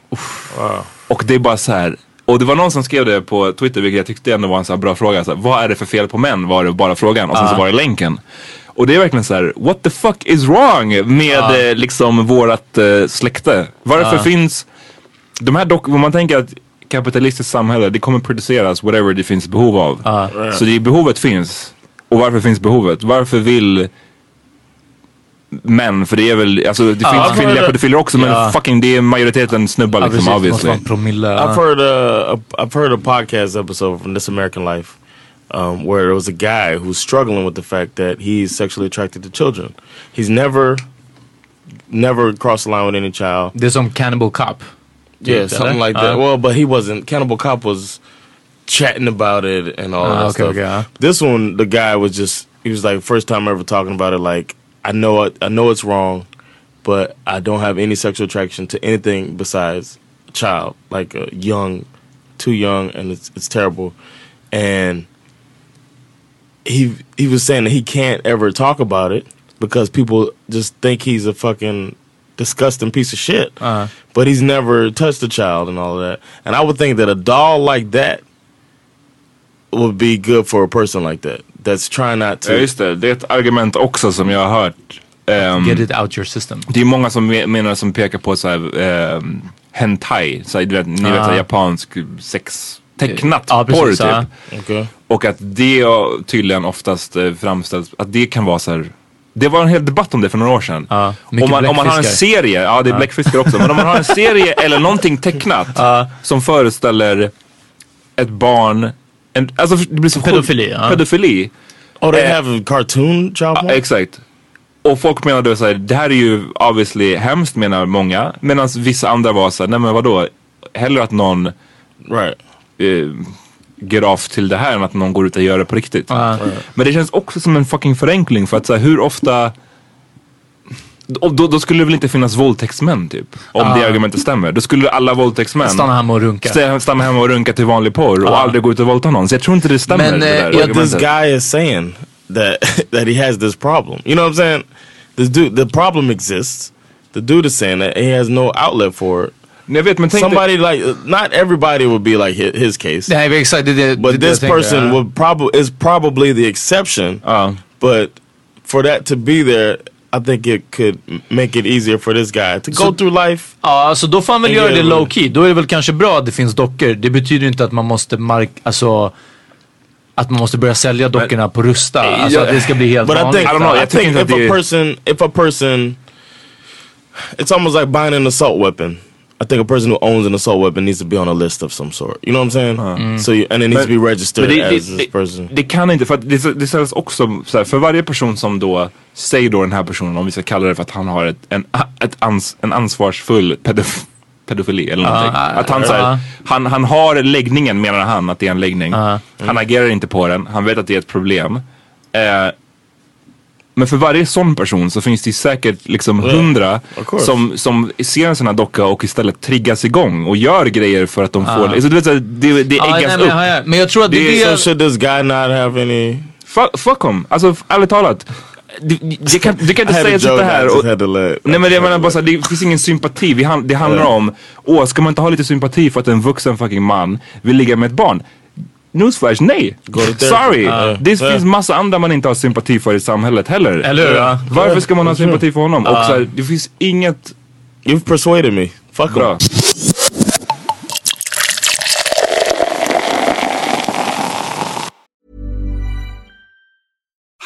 [1.08, 1.96] Och det är bara så här.
[2.24, 4.64] Och det var någon som skrev det på Twitter, vilket jag tyckte ändå var en
[4.64, 5.24] så bra fråga.
[5.24, 6.46] Så här, vad är det för fel på män?
[6.46, 7.30] Var det bara frågan.
[7.30, 8.20] Och sen så var det länken.
[8.66, 12.78] Och det är verkligen så här, what the fuck is wrong med eh, liksom vårat
[12.78, 13.66] eh, släkte?
[13.82, 14.66] Varför finns
[15.40, 16.54] de här dock, om man tänker att
[16.88, 20.02] kapitalistiskt samhälle, det kommer produceras whatever det finns behov av.
[20.52, 21.74] Så det behovet finns.
[22.08, 23.02] Och varför finns behovet?
[23.02, 23.88] Varför vill
[25.50, 28.50] män, för det är väl, alltså det finns kvinnliga pedofiler också men Ja.
[28.52, 30.70] fucking det är majoriteten snubbar liksom precis, obviously.
[30.70, 34.92] I've heard a, a I've heard a podcast episode from This American Life
[35.54, 39.22] um, where there was a guy who's struggling with the fact that he's sexually attracted
[39.22, 39.74] to children.
[40.12, 40.76] He's never
[41.90, 43.52] never crossed the line with any child.
[43.54, 44.62] Det är som Cannibal Cop.
[45.20, 46.04] Yeah, Typ, something like that.
[46.12, 46.16] Ja.
[46.16, 47.06] Well, but he wasn't.
[47.06, 48.00] Cannibal Cop was
[48.66, 50.48] chatting about it and all Ah, that okay, stuff.
[50.50, 50.84] okay, yeah.
[51.00, 54.20] This one, the guy was just he was like first time ever talking about it.
[54.20, 56.26] Like I know it, I know it's wrong,
[56.82, 61.84] but I don't have any sexual attraction to anything besides a child, like a young,
[62.38, 63.92] too young, and it's it's terrible.
[64.52, 65.06] And
[66.64, 69.26] he he was saying that he can't ever talk about it
[69.60, 71.96] because people just think he's a fucking
[72.36, 73.52] disgusting piece of shit.
[73.60, 73.88] Uh-huh.
[74.14, 76.20] But he's never touched a child and all of that.
[76.44, 78.22] And I would think that a doll like that
[79.70, 82.52] would be good for a person like that that's trying not to.
[82.52, 85.00] Ja just det, det är ett argument också som jag har hört.
[85.26, 86.60] Ehm, Get it out your system.
[86.68, 90.64] det är många som me- menar som pekar på så här, ehm, hentai, så här,
[90.64, 91.88] du vet, ni vet så här, japansk
[92.20, 94.00] sex, tecknat Ja, precis, porr typ.
[94.00, 94.58] ja.
[94.58, 94.86] Okay.
[95.06, 95.84] Och att det
[96.26, 98.84] tydligen oftast eh, framställs, att det kan vara så här.
[99.32, 100.86] Det var en hel debatt om det för några år sedan.
[100.90, 103.76] Ja, om, man, om man har en serie, ja det är bläckfiskar också, men om
[103.76, 105.68] man har en serie eller någonting tecknat
[106.22, 107.30] som föreställer
[108.16, 108.90] ett barn,
[109.32, 110.88] en, alltså det blir så Pedofili, sjukt- ja.
[110.90, 111.50] pedofili.
[112.00, 113.70] Oh, they Eh, have cartoon child Ja, porn?
[113.70, 114.20] exakt.
[114.82, 118.32] Och folk menar då såhär, det här är ju obviously hemskt menar många.
[118.40, 120.28] Medan vissa andra var såhär, nej men vadå?
[120.74, 121.52] Hellre att någon
[122.10, 122.34] Right.
[122.78, 123.08] eh,
[123.76, 126.06] get off till det här än att någon går ut och gör det på riktigt.
[126.08, 126.38] Ja.
[126.74, 129.52] Men det känns också som en fucking förenkling för att så här, hur ofta
[131.08, 133.36] då, då skulle det väl inte finnas våldtäktsmän typ?
[133.52, 134.52] Om det argumentet stämmer.
[134.52, 136.80] Då skulle alla våldtäktsmän Stanna hemma och runka.
[136.80, 139.28] stanna hemma och runka till vanlig porr och aldrig gå ut och våldta någon.
[139.28, 140.10] Så jag tror inte det stämmer.
[140.10, 141.94] Men, det But this guy is saying
[142.34, 144.00] that that he has this problem.
[144.04, 144.62] You know what I'm saying?
[145.16, 146.72] This dude, the problem exists.
[147.12, 149.34] The dude is saying that he has no outlet for it.
[149.66, 153.40] Jag vet men tänk Somebody like not everybody would be like his, his case, Nej
[153.40, 154.92] exakt, det, det, but det, det this person ja.
[154.92, 157.20] would probably is probably the exception.
[157.24, 157.54] Ja.
[157.80, 158.10] But
[158.64, 159.76] for that to be there,
[160.16, 163.56] I think it could make it easier for this guy to go through life.
[163.62, 165.28] Ja, alltså då får han väl göra det low key.
[165.28, 166.94] Då är det väl kanske bra att det finns dockor.
[166.94, 168.50] Det betyder inte att man måste mark...
[168.62, 169.12] Alltså...
[170.14, 172.00] Att man måste börja sälja dockorna på Rusta.
[172.02, 172.44] Alltså Ja.
[172.46, 173.40] att det ska bli helt But I vanligt.
[173.40, 175.96] think I don't know, I tycker think inte if a person if a person
[177.36, 178.98] it's almost like buying an assault weapon.
[179.40, 181.62] I think a person who owns an assault weapon needs to be on a list
[181.62, 182.18] of some sort.
[182.22, 183.18] You know what I'm saying?
[183.18, 185.48] So you, and it needs to be registered Men det, as det, this person.
[185.52, 188.58] det, kan inte, för att det, det sägs också så här, för varje person som
[188.58, 191.26] då, säg då den här personen, om vi ska kalla det för att han har
[191.26, 191.64] ett, en,
[192.00, 194.06] ett ans, en ansvarsfull pedof,
[194.46, 195.32] pedofili eller någonting.
[195.34, 196.18] att han, så här, ja.
[196.44, 198.92] han, han har läggningen menar han att det är en läggning.
[198.92, 201.60] Han agerar inte på den, han vet att det är ett problem.
[202.12, 202.20] Eh,
[203.78, 207.24] Men för varje sån person så finns det säkert liksom hundra course.
[207.24, 211.24] som, som ser en sån här docka och istället triggas igång och gör grejer för
[211.24, 213.26] att de får, alltså, du vet, så här, det, det äggas nej, men, upp.
[213.28, 213.62] ja, ja.
[213.64, 216.16] men jag tror att det, Det är So should this guy not have any?
[216.46, 217.26] Fuck, fuck him.
[217.28, 218.26] Alltså ärligt talat.
[218.80, 220.42] Du, du, kan, du kan inte säga joke.
[220.42, 220.84] I här och...
[221.44, 223.34] Nej men jag menar bara såhär, det finns ingen sympati.
[223.34, 226.20] Vi han, det handlar om, åh ska man inte ha lite sympati för att en
[226.20, 228.22] vuxen fucking man vill ligga med ett barn?
[228.98, 229.76] Newsflash, nej!
[230.18, 230.64] Sorry!
[230.64, 230.96] Ja.
[231.00, 233.78] Det finns massa andra man inte har sympati för i samhället heller.
[233.78, 234.54] Eller hur.
[234.54, 235.86] Varför ska man ha sympati för honom?
[235.86, 237.34] Och så här, det finns inget
[237.84, 238.68] You've persuaded me.
[238.92, 239.30] Fuck bra.
[239.30, 239.38] him.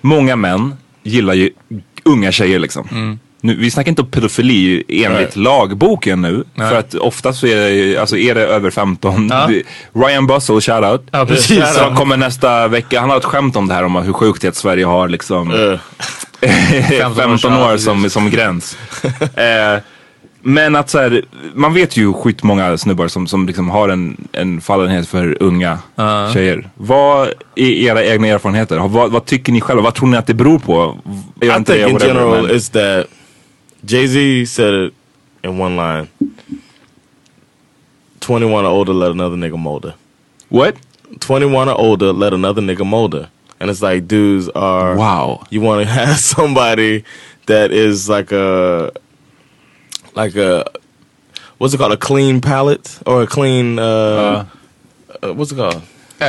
[0.00, 1.50] Många män gillar ju
[2.04, 2.88] unga tjejer liksom.
[2.90, 3.18] Mm.
[3.42, 6.44] Nu, vi snackar inte om pedofili enligt lagboken nu.
[6.56, 9.28] För att oftast så är det, alltså är det över 15.
[9.30, 9.50] Ja.
[9.92, 11.08] Ryan Bussell, shoutout.
[11.10, 11.74] Ja, precis.
[11.74, 13.00] Som kommer nästa vecka.
[13.00, 15.08] Han har ett skämt om det här om hur sjukt det är att Sverige har
[15.08, 15.52] liksom
[16.42, 18.78] Uh, 15 år, år som, som gräns.
[19.34, 19.82] eh,
[20.42, 21.24] men att så här,
[21.54, 25.78] man vet ju skitmånga snubbar som, som liksom har en, en fallenhet för unga
[26.34, 26.70] tjejer.
[26.74, 28.78] Vad är era egna erfarenheter?
[28.78, 29.82] Vad, vad tycker ni själva?
[29.82, 30.98] Vad tror ni att det beror på?
[31.40, 33.06] Jag I think in whatever, general, men- it's that
[33.82, 34.94] Jay Z said it
[35.42, 36.08] in one line
[38.20, 39.94] 21 or older, let another nigga molder.
[40.48, 40.74] What?
[41.20, 43.28] 21 or older, let another nigga molder.
[43.60, 45.46] And it's like dudes are Wow.
[45.50, 47.04] You want to have somebody
[47.46, 48.90] that is like a
[50.14, 50.64] like a
[51.58, 51.92] what's it called?
[51.92, 54.44] A clean palette or a clean uh,
[55.22, 55.82] uh, what's it called?
[56.20, 56.24] A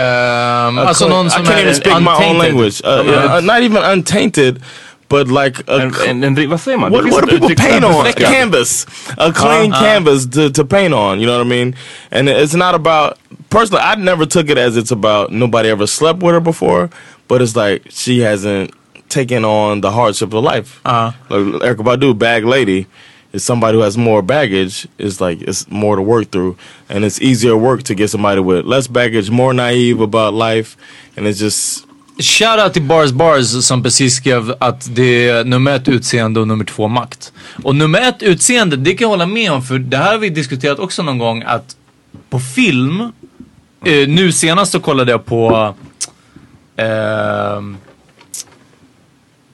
[0.87, 2.37] alltså clean- I can't even speak my own untainted.
[2.39, 2.81] language.
[2.83, 3.35] Uh, Yeah.
[3.37, 4.61] uh, not even untainted,
[5.09, 6.91] but like a En, en, en, vad säger man?
[6.91, 8.07] what, Det what do people uttryck paint on?
[8.07, 8.85] A canvas.
[9.17, 11.75] A clean canvas to, to paint on, you know what I mean?
[12.11, 13.17] And it's not about,
[13.49, 16.89] personally, I never took it as it's about nobody ever slept with her before,
[17.27, 18.71] but it's like she hasn't
[19.09, 20.79] taken on the hardship of life.
[20.85, 21.11] Uh-huh.
[21.29, 22.87] Like Erica Badu, Bag Lady,
[23.33, 24.87] is somebody who has more baggage.
[24.97, 26.55] is like, it's more to work through.
[26.89, 30.77] And it's easier work to get somebody with less baggage, more naive about life.
[31.17, 31.85] And it's just,
[32.17, 36.65] Shoutout till Bars Bars som precis skrev att det är nummer ett utseende och nummer
[36.65, 37.33] två makt.
[37.63, 40.29] Och nummer ett utseende, det kan jag hålla med om för det här har vi
[40.29, 41.75] diskuterat också någon gång att
[42.29, 43.01] på film,
[43.85, 45.73] eh, nu senast så kollade jag på
[46.75, 47.61] eh,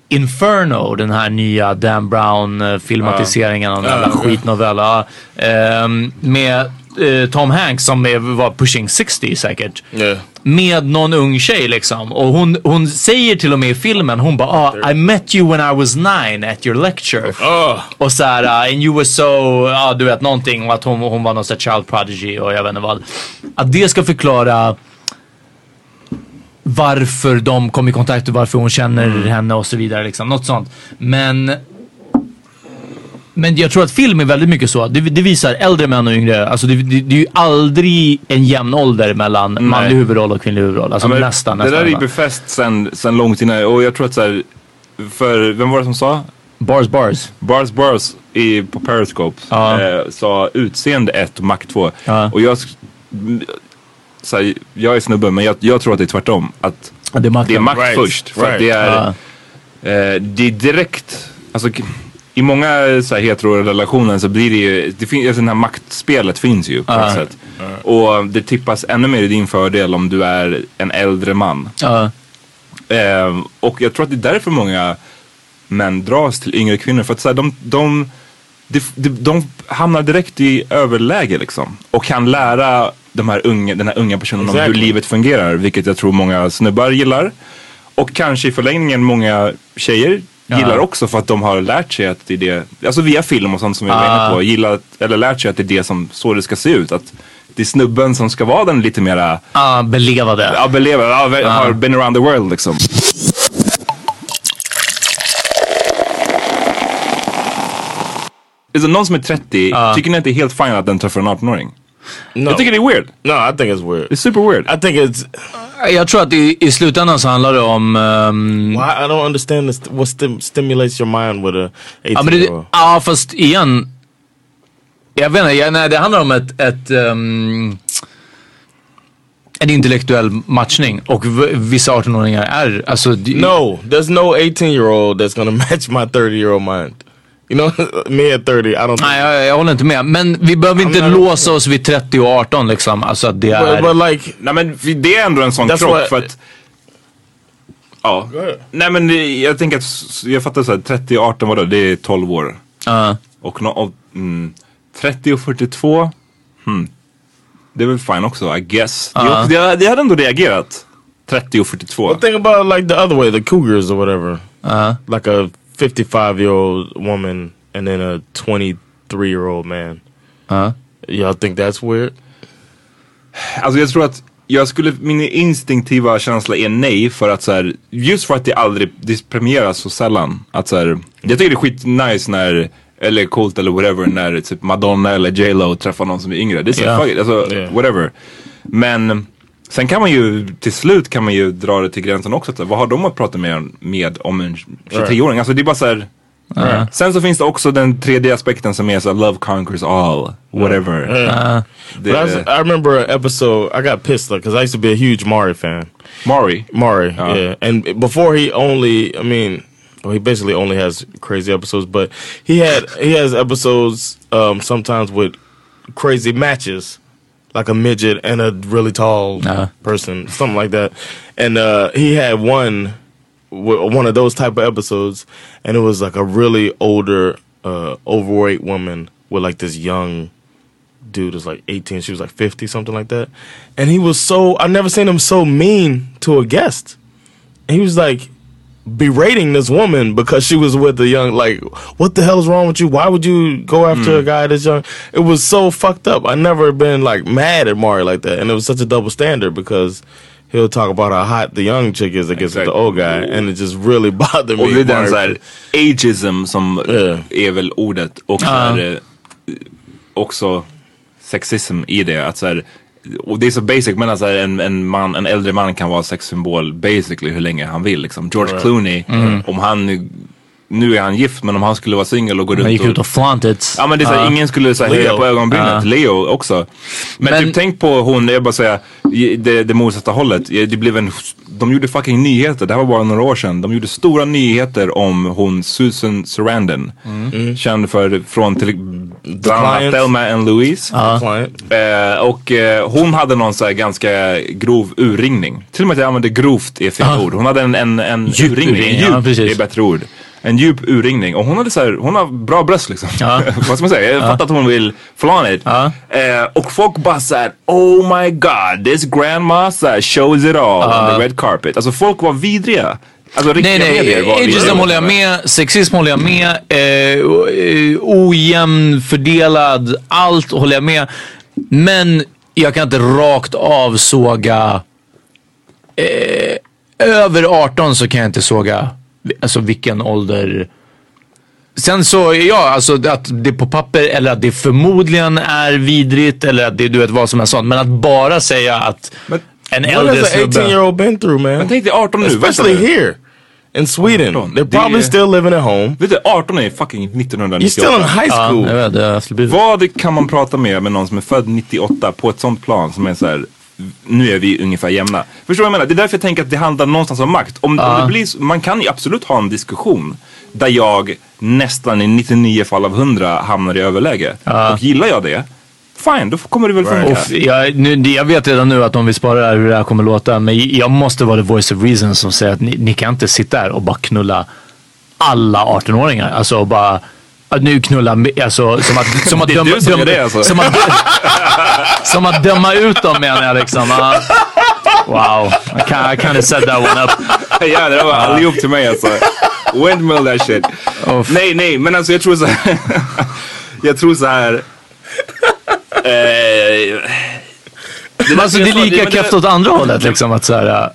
[0.10, 5.06] Inferno, den här nya Dan Brown eh, filmatiseringen av den jävla skitnovella.
[5.36, 6.60] ehm, med
[7.00, 8.04] eh, Tom Hanks som
[8.38, 10.18] var pushing 60 säkert yeah.
[10.44, 12.12] med någon ung tjej liksom.
[12.12, 15.52] Och hon, hon säger till och med i filmen, hon bara ah, I met you
[15.52, 17.30] when I was nine at your lecture.
[17.30, 17.80] Oh.
[17.98, 19.24] Och så här, uh, and you were so,
[19.70, 22.64] ja du vet någonting och att hon, hon var någon sån child prodigy och jag
[22.64, 23.04] vet inte vad.
[23.56, 24.76] Att det ska förklara
[26.68, 30.30] varför de kom i kontakt och varför hon känner henne och så vidare liksom.
[30.30, 30.70] Något sånt.
[30.98, 31.52] Men
[33.34, 34.88] men jag tror att film är väldigt mycket så.
[34.88, 36.48] Det, det visar äldre män och yngre.
[36.50, 40.62] Alltså det, det, det är ju aldrig en jämn ålder mellan manlig huvudroll och kvinnlig
[40.62, 40.94] huvudroll.
[40.94, 41.58] Alltså Ja, men nästan.
[41.58, 43.66] Det nästan där är ju befäst sen, sen långt innan.
[43.66, 44.44] Och jag tror att så här,
[45.12, 46.22] för vem var det som sa?
[46.58, 47.30] Bars bars.
[47.40, 49.82] Bars Bars i, på Periscope Ja.
[49.82, 51.92] eh, sa utseende 1 och makt 2.
[52.06, 52.30] Ja.
[52.34, 52.58] Och jag,
[54.28, 56.52] så här, jag är snubbe men jag, jag tror att det är tvärtom.
[56.62, 57.54] Att det är makten.
[57.54, 58.30] Det är makt Right, först.
[58.30, 58.60] För att right.
[58.60, 59.14] det är,
[59.82, 59.90] Ja.
[59.90, 61.70] eh, det är direkt, alltså
[62.34, 62.68] i många
[63.04, 66.84] så här, hetero-relationer så blir det ju, det finns, alltså, det här maktspelet finns ju
[66.84, 67.08] på Ja.
[67.08, 67.38] ett sätt.
[67.84, 71.70] Och det tippas ännu mer i din fördel om du är en äldre man.
[72.90, 74.96] Eh, och jag tror att det är därför många
[75.68, 77.04] män dras till yngre kvinnor.
[77.04, 78.12] För att så här, de, de,
[78.68, 81.78] de, de, de hamnar direkt i överläge liksom.
[81.92, 84.74] Och kan lära de här unga, den här unga personen om Exactly.
[84.80, 85.54] hur livet fungerar.
[85.56, 87.32] Vilket jag tror många snubbar gillar.
[87.96, 90.58] Och kanske i förlängningen många tjejer Ja.
[90.60, 93.54] gillar också för att de har lärt sig att det är det, alltså via film
[93.54, 94.30] och sånt som vi Ah.
[94.34, 96.92] på, gillat, eller lärt sig att det är det som, så det ska se ut.
[96.92, 97.14] Att
[97.56, 100.52] det är snubben som ska vara den lite mera Ja, belevade.
[100.56, 102.78] Ja, belever, ja, har been around the world liksom.
[108.74, 111.22] Alltså, någon som är 30, tycker ni att det är helt fine att den träffar
[111.22, 111.70] en 18-åring?
[112.34, 112.50] No.
[112.50, 113.08] Jag tycker det är weird.
[113.24, 114.06] No, I think it's weird.
[114.10, 114.66] Det är super weird.
[114.78, 115.26] I think it's.
[115.94, 117.96] Jag tror att i, i slutändan så handlar det om...
[117.96, 119.82] ehm, Why I don't understand this.
[119.92, 121.70] What stim stimulates your mind with a
[122.06, 122.66] 18 Ja, men det, year old?
[122.72, 123.88] ja fast igen.
[125.14, 127.78] Jag vet inte, jag, nej, det handlar om ett, ett ehm,
[129.60, 133.10] en intellektuell matchning och vissa 18-åringar är, alltså...
[133.10, 136.94] No, there's no 18 year old that's gonna match my 30 year old mind.
[137.50, 137.68] You know,
[138.36, 138.98] at 30, I don't.
[139.02, 140.06] Nej, jag, jag håller inte med.
[140.06, 143.04] Men vi behöver inte låsa oss vid 30 och 18 liksom.
[143.04, 143.82] Alltså att det är...
[143.82, 146.38] But, but like, Nej men det är ändå en sån krock what- för att...
[148.02, 148.30] Ja.
[148.72, 149.10] Nej men
[149.42, 151.64] jag tänker att, jag fattar såhär, 30 och 18 vadå?
[151.64, 152.58] Det är 12 år.
[152.86, 153.18] Ja.
[153.42, 154.54] Och, no, och mm,
[155.02, 156.12] 30 och 42,
[156.66, 156.90] hmm.
[157.74, 159.12] Det är väl fine också, I guess.
[159.16, 159.26] Ja.
[159.26, 160.86] Jag, jag, jag hade ändå reagerat.
[161.30, 162.08] 30 och 42.
[162.08, 164.38] but think about like the other way, the cougars or whatever.
[164.62, 164.96] Ja.
[165.08, 170.00] Like a 55 year old woman and then a 23 year old man.
[170.48, 170.74] Ja.
[171.08, 172.14] Y'all think that's weird?
[173.62, 177.74] Alltså jag tror att jag skulle, min instinktiva känsla är nej för att så här,
[177.90, 180.44] just för att det aldrig, det premieras så sällan.
[180.52, 182.70] Att så här, jag tycker det är skitnice när,
[183.02, 186.62] eller coolt eller whatever, när typ Madonna eller J Lo träffar någon som är yngre.
[186.64, 186.98] Det är så Ja.
[187.00, 187.74] fuck it, alltså Yeah.
[187.74, 188.12] whatever.
[188.64, 189.28] Men
[189.70, 192.52] sen kan man ju, till slut kan man ju dra det till gränsen också.
[192.52, 194.56] Att, vad har de att prata med, med om en
[194.90, 195.40] 23-åring?
[195.40, 196.08] Alltså det är bara så här,
[196.92, 201.26] Sen så finns det också den tredje aspekten som är så love conquers all, whatever.
[201.26, 201.64] Ja.
[202.00, 203.80] Det, But I, remember an episode.
[203.80, 205.86] I got pissed because I used to be a huge Mari fan.
[206.26, 206.66] Mari.
[206.74, 207.36] Mari, Uh.
[207.36, 207.56] yeah.
[207.62, 209.64] And before he only, I mean,
[210.04, 212.10] well, he basically only has crazy episodes, but
[212.44, 215.34] he had he has episodes um, sometimes with
[215.96, 217.00] crazy matches,
[217.54, 219.68] like a midget and a really tall Uh.
[219.84, 220.92] person, something like that.
[221.38, 222.94] And uh, he had one,
[223.50, 225.26] one of those type of episodes,
[225.64, 230.30] and it was like a really older, uh, overweight woman with like this young
[231.10, 233.30] dude was like 18 she was like 50 something like that
[233.78, 236.98] and he was so i've never seen him so mean to a guest
[237.70, 238.30] he was like
[238.96, 241.60] berating this woman because she was with a young like
[241.98, 242.88] what the hell is wrong with you?
[242.88, 244.26] Why would you go after a hmm.
[244.26, 244.84] guy that's young?
[245.12, 246.26] It was so fucked up.
[246.26, 248.40] I never been like mad at mario like that.
[248.40, 250.02] And it was such a double standard because
[250.50, 253.20] he'll talk about how hot the young chick is that gets with the old guy.
[253.20, 255.38] And it just really bothered me Och det är den såhär
[255.74, 257.20] ageism som Yeah.
[257.30, 258.20] är väl ordet.
[258.26, 259.54] Och så är eh,
[260.14, 260.64] också
[261.20, 262.28] sexism i det.
[262.28, 262.64] Att så här,
[263.20, 266.04] och det är så basic men alltså en, en, man, en äldre man kan vara
[266.04, 268.02] sexsymbol basically hur länge han vill.
[268.02, 268.30] Liksom.
[268.34, 268.62] George Right.
[268.62, 269.04] Clooney,
[269.46, 270.10] om han,
[270.70, 272.86] nu är han gift men om han skulle vara singel och gå Han runt gick
[272.86, 273.58] ut och flanted.
[273.78, 274.32] Ja men det är såhär, Ja.
[274.32, 275.68] ingen skulle såhär, höja på ögonbrynet.
[275.74, 275.82] Ja.
[275.84, 276.66] Leo också.
[277.18, 278.80] Men, Men- typ tänk på hon, jag bara säga,
[279.38, 280.46] det, det motsatta hållet.
[280.48, 281.12] Det blev en,
[281.60, 283.62] de gjorde fucking nyheter, det här var bara några år sedan.
[283.62, 286.92] De gjorde stora nyheter om hon Susan Sarandon.
[287.58, 288.76] Känd för, från till
[289.24, 289.96] bland annat Client.
[289.96, 290.94] Thelma and Louise.
[291.20, 295.66] client Eh, och eh, hon hade någon så här ganska grov urringning.
[295.72, 297.34] Till och med att jag använde grovt är fel ord.
[297.34, 298.76] Hon hade en, en, en Djup urringning.
[298.76, 300.02] urringning, djup ja, är bättre ord.
[300.48, 301.36] En djup urringning.
[301.36, 303.10] Och hon hade så här, hon har bra bröst liksom.
[303.20, 303.42] Ja.
[303.56, 304.12] Vad ska man säga?
[304.12, 305.62] Jag fattar att hon vill flaunt.
[305.64, 305.92] Ja.
[306.10, 311.16] Eh, och folk bara såhär, oh my god, this grandma här, shows it all on
[311.16, 311.76] the red carpet.
[311.78, 312.98] Alltså folk var vidriga.
[313.34, 314.26] Alltså riktiga Nej, medier nej.
[314.26, 314.74] var Ageism vidriga.
[314.76, 315.50] håller jag med.
[315.50, 316.50] Sexism håller jag med.
[316.70, 319.96] Eh, eh, ojämn fördelad.
[320.08, 321.08] Allt håller jag med.
[321.70, 322.24] Men
[322.54, 324.82] jag kan inte rakt av såga.
[325.96, 328.90] Eh, över 18 så kan jag inte såga.
[329.42, 330.68] Alltså vilken ålder.
[331.76, 336.68] Sen så, ja, alltså att det på papper eller att det förmodligen är vidrigt eller
[336.68, 337.68] att det du vet vad som är sånt.
[337.68, 339.40] Men att bara säga att Men-
[339.72, 340.80] en äldre an 18 year snubbe.
[340.82, 343.16] old been through man Men tänk dig 18 nu, especially here
[343.78, 344.36] in Sweden.
[344.36, 344.54] 18.
[344.56, 345.96] They're probably är- still living at home.
[346.00, 347.70] Vet du, 18 är fucking You're 1998.
[347.72, 348.68] still in high Ja, school.
[348.68, 348.90] jag
[349.40, 349.52] vet.
[349.52, 352.94] Vad kan man prata med med någon som är född 98 på ett sånt plan
[352.94, 353.46] som är så här
[354.06, 355.24] nu är vi ungefär jämna.
[355.46, 355.86] Förstår du vad jag menar?
[355.86, 357.58] Det är därför jag tänker att det handlar någonstans om makt.
[357.62, 360.18] Om, om det blir, man kan ju absolut ha en diskussion
[360.52, 364.36] där jag nästan i 99 fall av 100 hamnar i överläge.
[364.74, 365.44] Och gillar jag det,
[365.98, 367.12] fine, då kommer det väl funka.
[367.12, 370.04] F- jag, nu, jag vet redan nu att om vi sparar hur det här kommer
[370.04, 373.14] låta, men jag måste vara the voice of reason som säger att ni, ni kan
[373.14, 374.46] inte sitta här och bara knulla
[375.18, 376.30] alla 18-åringar.
[376.32, 377.00] Alltså bara,
[377.50, 378.12] att nu knulla,
[378.44, 380.44] alltså som att, som att Det du som det, alltså.
[380.44, 380.76] som, att,
[382.04, 383.90] som att döma ut dem menar jag liksom.
[385.08, 387.12] Wow, I kind, I kind of set that one up.
[387.74, 389.08] ja, det var allihop till mig alltså.
[389.74, 390.66] Windmill that shit.
[391.30, 392.78] Nej, nej, men alltså jag tror så här.
[393.84, 394.54] jag tror så här.
[396.04, 397.02] Eh,
[398.30, 400.32] Men alltså, det är lika keft åt andra hållet liksom.
[400.32, 400.92] Att så här,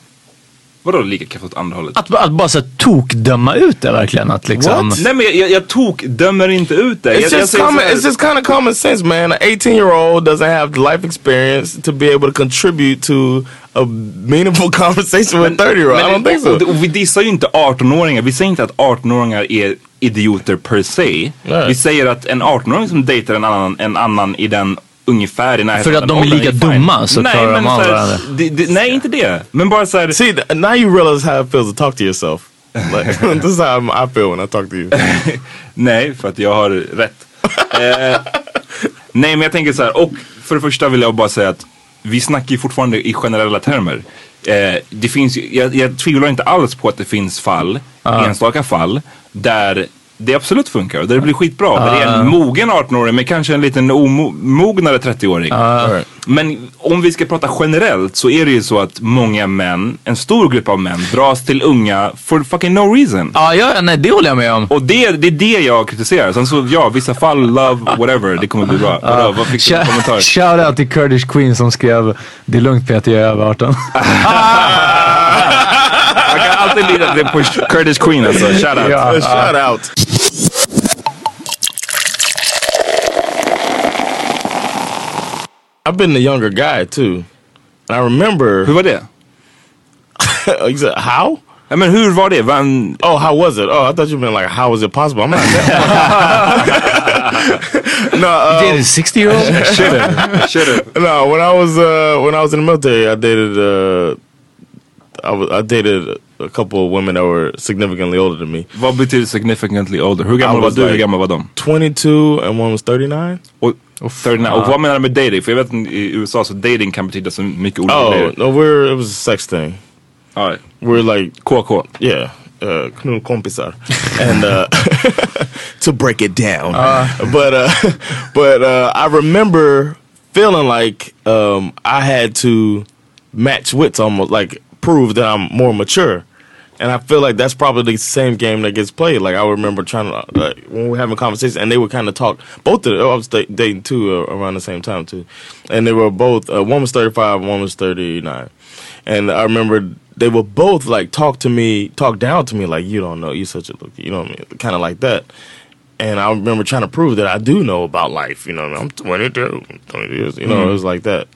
[0.83, 1.97] Vadå lika keft åt andra hållet?
[1.97, 4.31] att, att bara så här, tokdöma ut det verkligen.
[4.31, 7.11] Att liksom, Nej men jag, jag, jag tok dömer inte ut det.
[7.11, 7.83] It's jag, jag just säger common.
[7.83, 9.33] It's just kind of common sense, man.
[9.33, 13.45] An 18 year old doesn't have the life experience to be able to contribute to
[13.73, 13.85] a
[14.27, 16.01] meaningful conversation with a 30 year old.
[16.01, 16.55] I don't think so.
[16.55, 18.23] och, och vi dissar ju inte 18-åringar.
[18.23, 21.33] Vi säger inte att 18-åringar är idioter per se.
[21.43, 21.69] Nej.
[21.69, 25.65] Vi säger att en 18-åring som dejtar en annan, en annan i den ungefär i
[25.65, 28.19] närheten För att de är lika dumma, så nej, klarar de men av varandra.
[28.31, 29.43] det, Nej, inte det.
[29.51, 30.11] Men bara så här.
[30.13, 32.41] See, now you realize how it feels to talk to yourself.
[32.75, 34.91] Like, this is how I'm- I feel when I talk to you.
[35.75, 37.27] Nej, för att jag har rätt.
[37.75, 38.21] eh,
[39.13, 39.97] nej, men jag tänker så här.
[39.97, 40.13] Och
[40.45, 41.67] för det första vill jag bara säga att
[42.03, 44.03] vi snackar ju fortfarande i generella termer.
[44.47, 49.01] Eh, det finns, jag, jag tvivlar inte alls på att det finns fall, enstaka fall,
[49.33, 49.87] där
[50.17, 51.85] det absolut funkar och det blir skitbra.
[51.85, 55.53] Där det är en mogen 18-åring med kanske en liten omognare 30-åring.
[55.53, 56.07] Right.
[56.27, 60.17] Men om vi ska prata generellt så är det ju så att många män, en
[60.17, 63.31] stor grupp av män, dras till unga for fucking no reason.
[63.35, 64.65] Ja, ja, nej, det håller jag med om.
[64.67, 66.33] Och det, det är det jag kritiserar.
[66.33, 68.99] Sen så, ja, vissa fall, love, whatever, det kommer bli bra.
[69.03, 70.21] Vadå, vad fick du för kommentar?
[70.21, 73.75] Shout out till Kurdish Queen som skrev Det är lugnt Peter, jag är över 18.
[76.15, 78.91] Man kan alltid lita det på Curtis Queen alltså, shout out.
[78.91, 79.21] Ja.
[79.21, 79.93] Shout out.
[85.85, 87.25] I've been the younger guy too.
[87.89, 88.65] And I remember.
[88.65, 89.03] Hur var det?
[90.71, 91.41] you said, how?
[91.69, 92.43] Ja, men hur var det?
[92.43, 92.97] Van...
[93.03, 93.69] Oh, how was it?
[93.69, 95.23] Oh, I thought you meant like, how was it possible?
[95.23, 96.69] I'm not that.
[98.13, 99.45] no, uh, Dated a 60 year old?
[99.67, 100.51] Should've.
[100.51, 100.95] Should've.
[100.97, 101.29] no.
[101.29, 104.17] When I was uh, when I was in the military, I dated uh,
[105.25, 108.67] I was I dated a couple of women that were significantly older than me.
[108.75, 110.25] Vad betyder significantly older?
[110.25, 110.83] Hur gammal I var was du?
[110.89, 111.49] Hur gammal var de?
[111.57, 113.39] 22 and one was 39.
[113.61, 114.51] Och, och, 39.
[114.53, 115.43] och vad menar du med dating?
[115.43, 118.35] För jag vet att i USA så dating kan betyda så mycket olika Oh grejer.
[118.37, 119.75] no, we're it was a sex thing.
[120.35, 120.61] All right.
[120.81, 121.87] We're like KK.
[122.01, 122.31] yeah,
[122.63, 123.75] uh, knullkompisar,
[124.21, 124.67] and uh,
[125.81, 126.73] to break it down.
[127.33, 127.69] but uh,
[128.35, 129.97] but uh, I remember
[130.33, 132.85] feeling like um, I had to
[133.33, 136.25] match wits, almost like prove that I'm more mature.
[136.79, 139.21] And I feel like that's probably the same game that gets played.
[139.23, 142.09] Like I remember trying to like when we were having conversations, and they would kind
[142.09, 142.41] of talk.
[142.65, 145.25] Both of them, I was da- dating two uh, around the same time too,
[145.71, 146.51] and they were both.
[146.51, 148.51] Uh, one was thirty five, one was thirty nine,
[149.07, 152.85] and I remember they would both like talk to me, talk down to me, like
[152.85, 155.01] you don't know, you're such a look, you know what I mean, kind of like
[155.01, 155.25] that.
[155.99, 158.47] And I remember trying to prove that I do know about life.
[158.47, 158.77] You know, I mean?
[158.77, 160.37] I'm 22, 20 years.
[160.37, 161.29] You know, it was like that.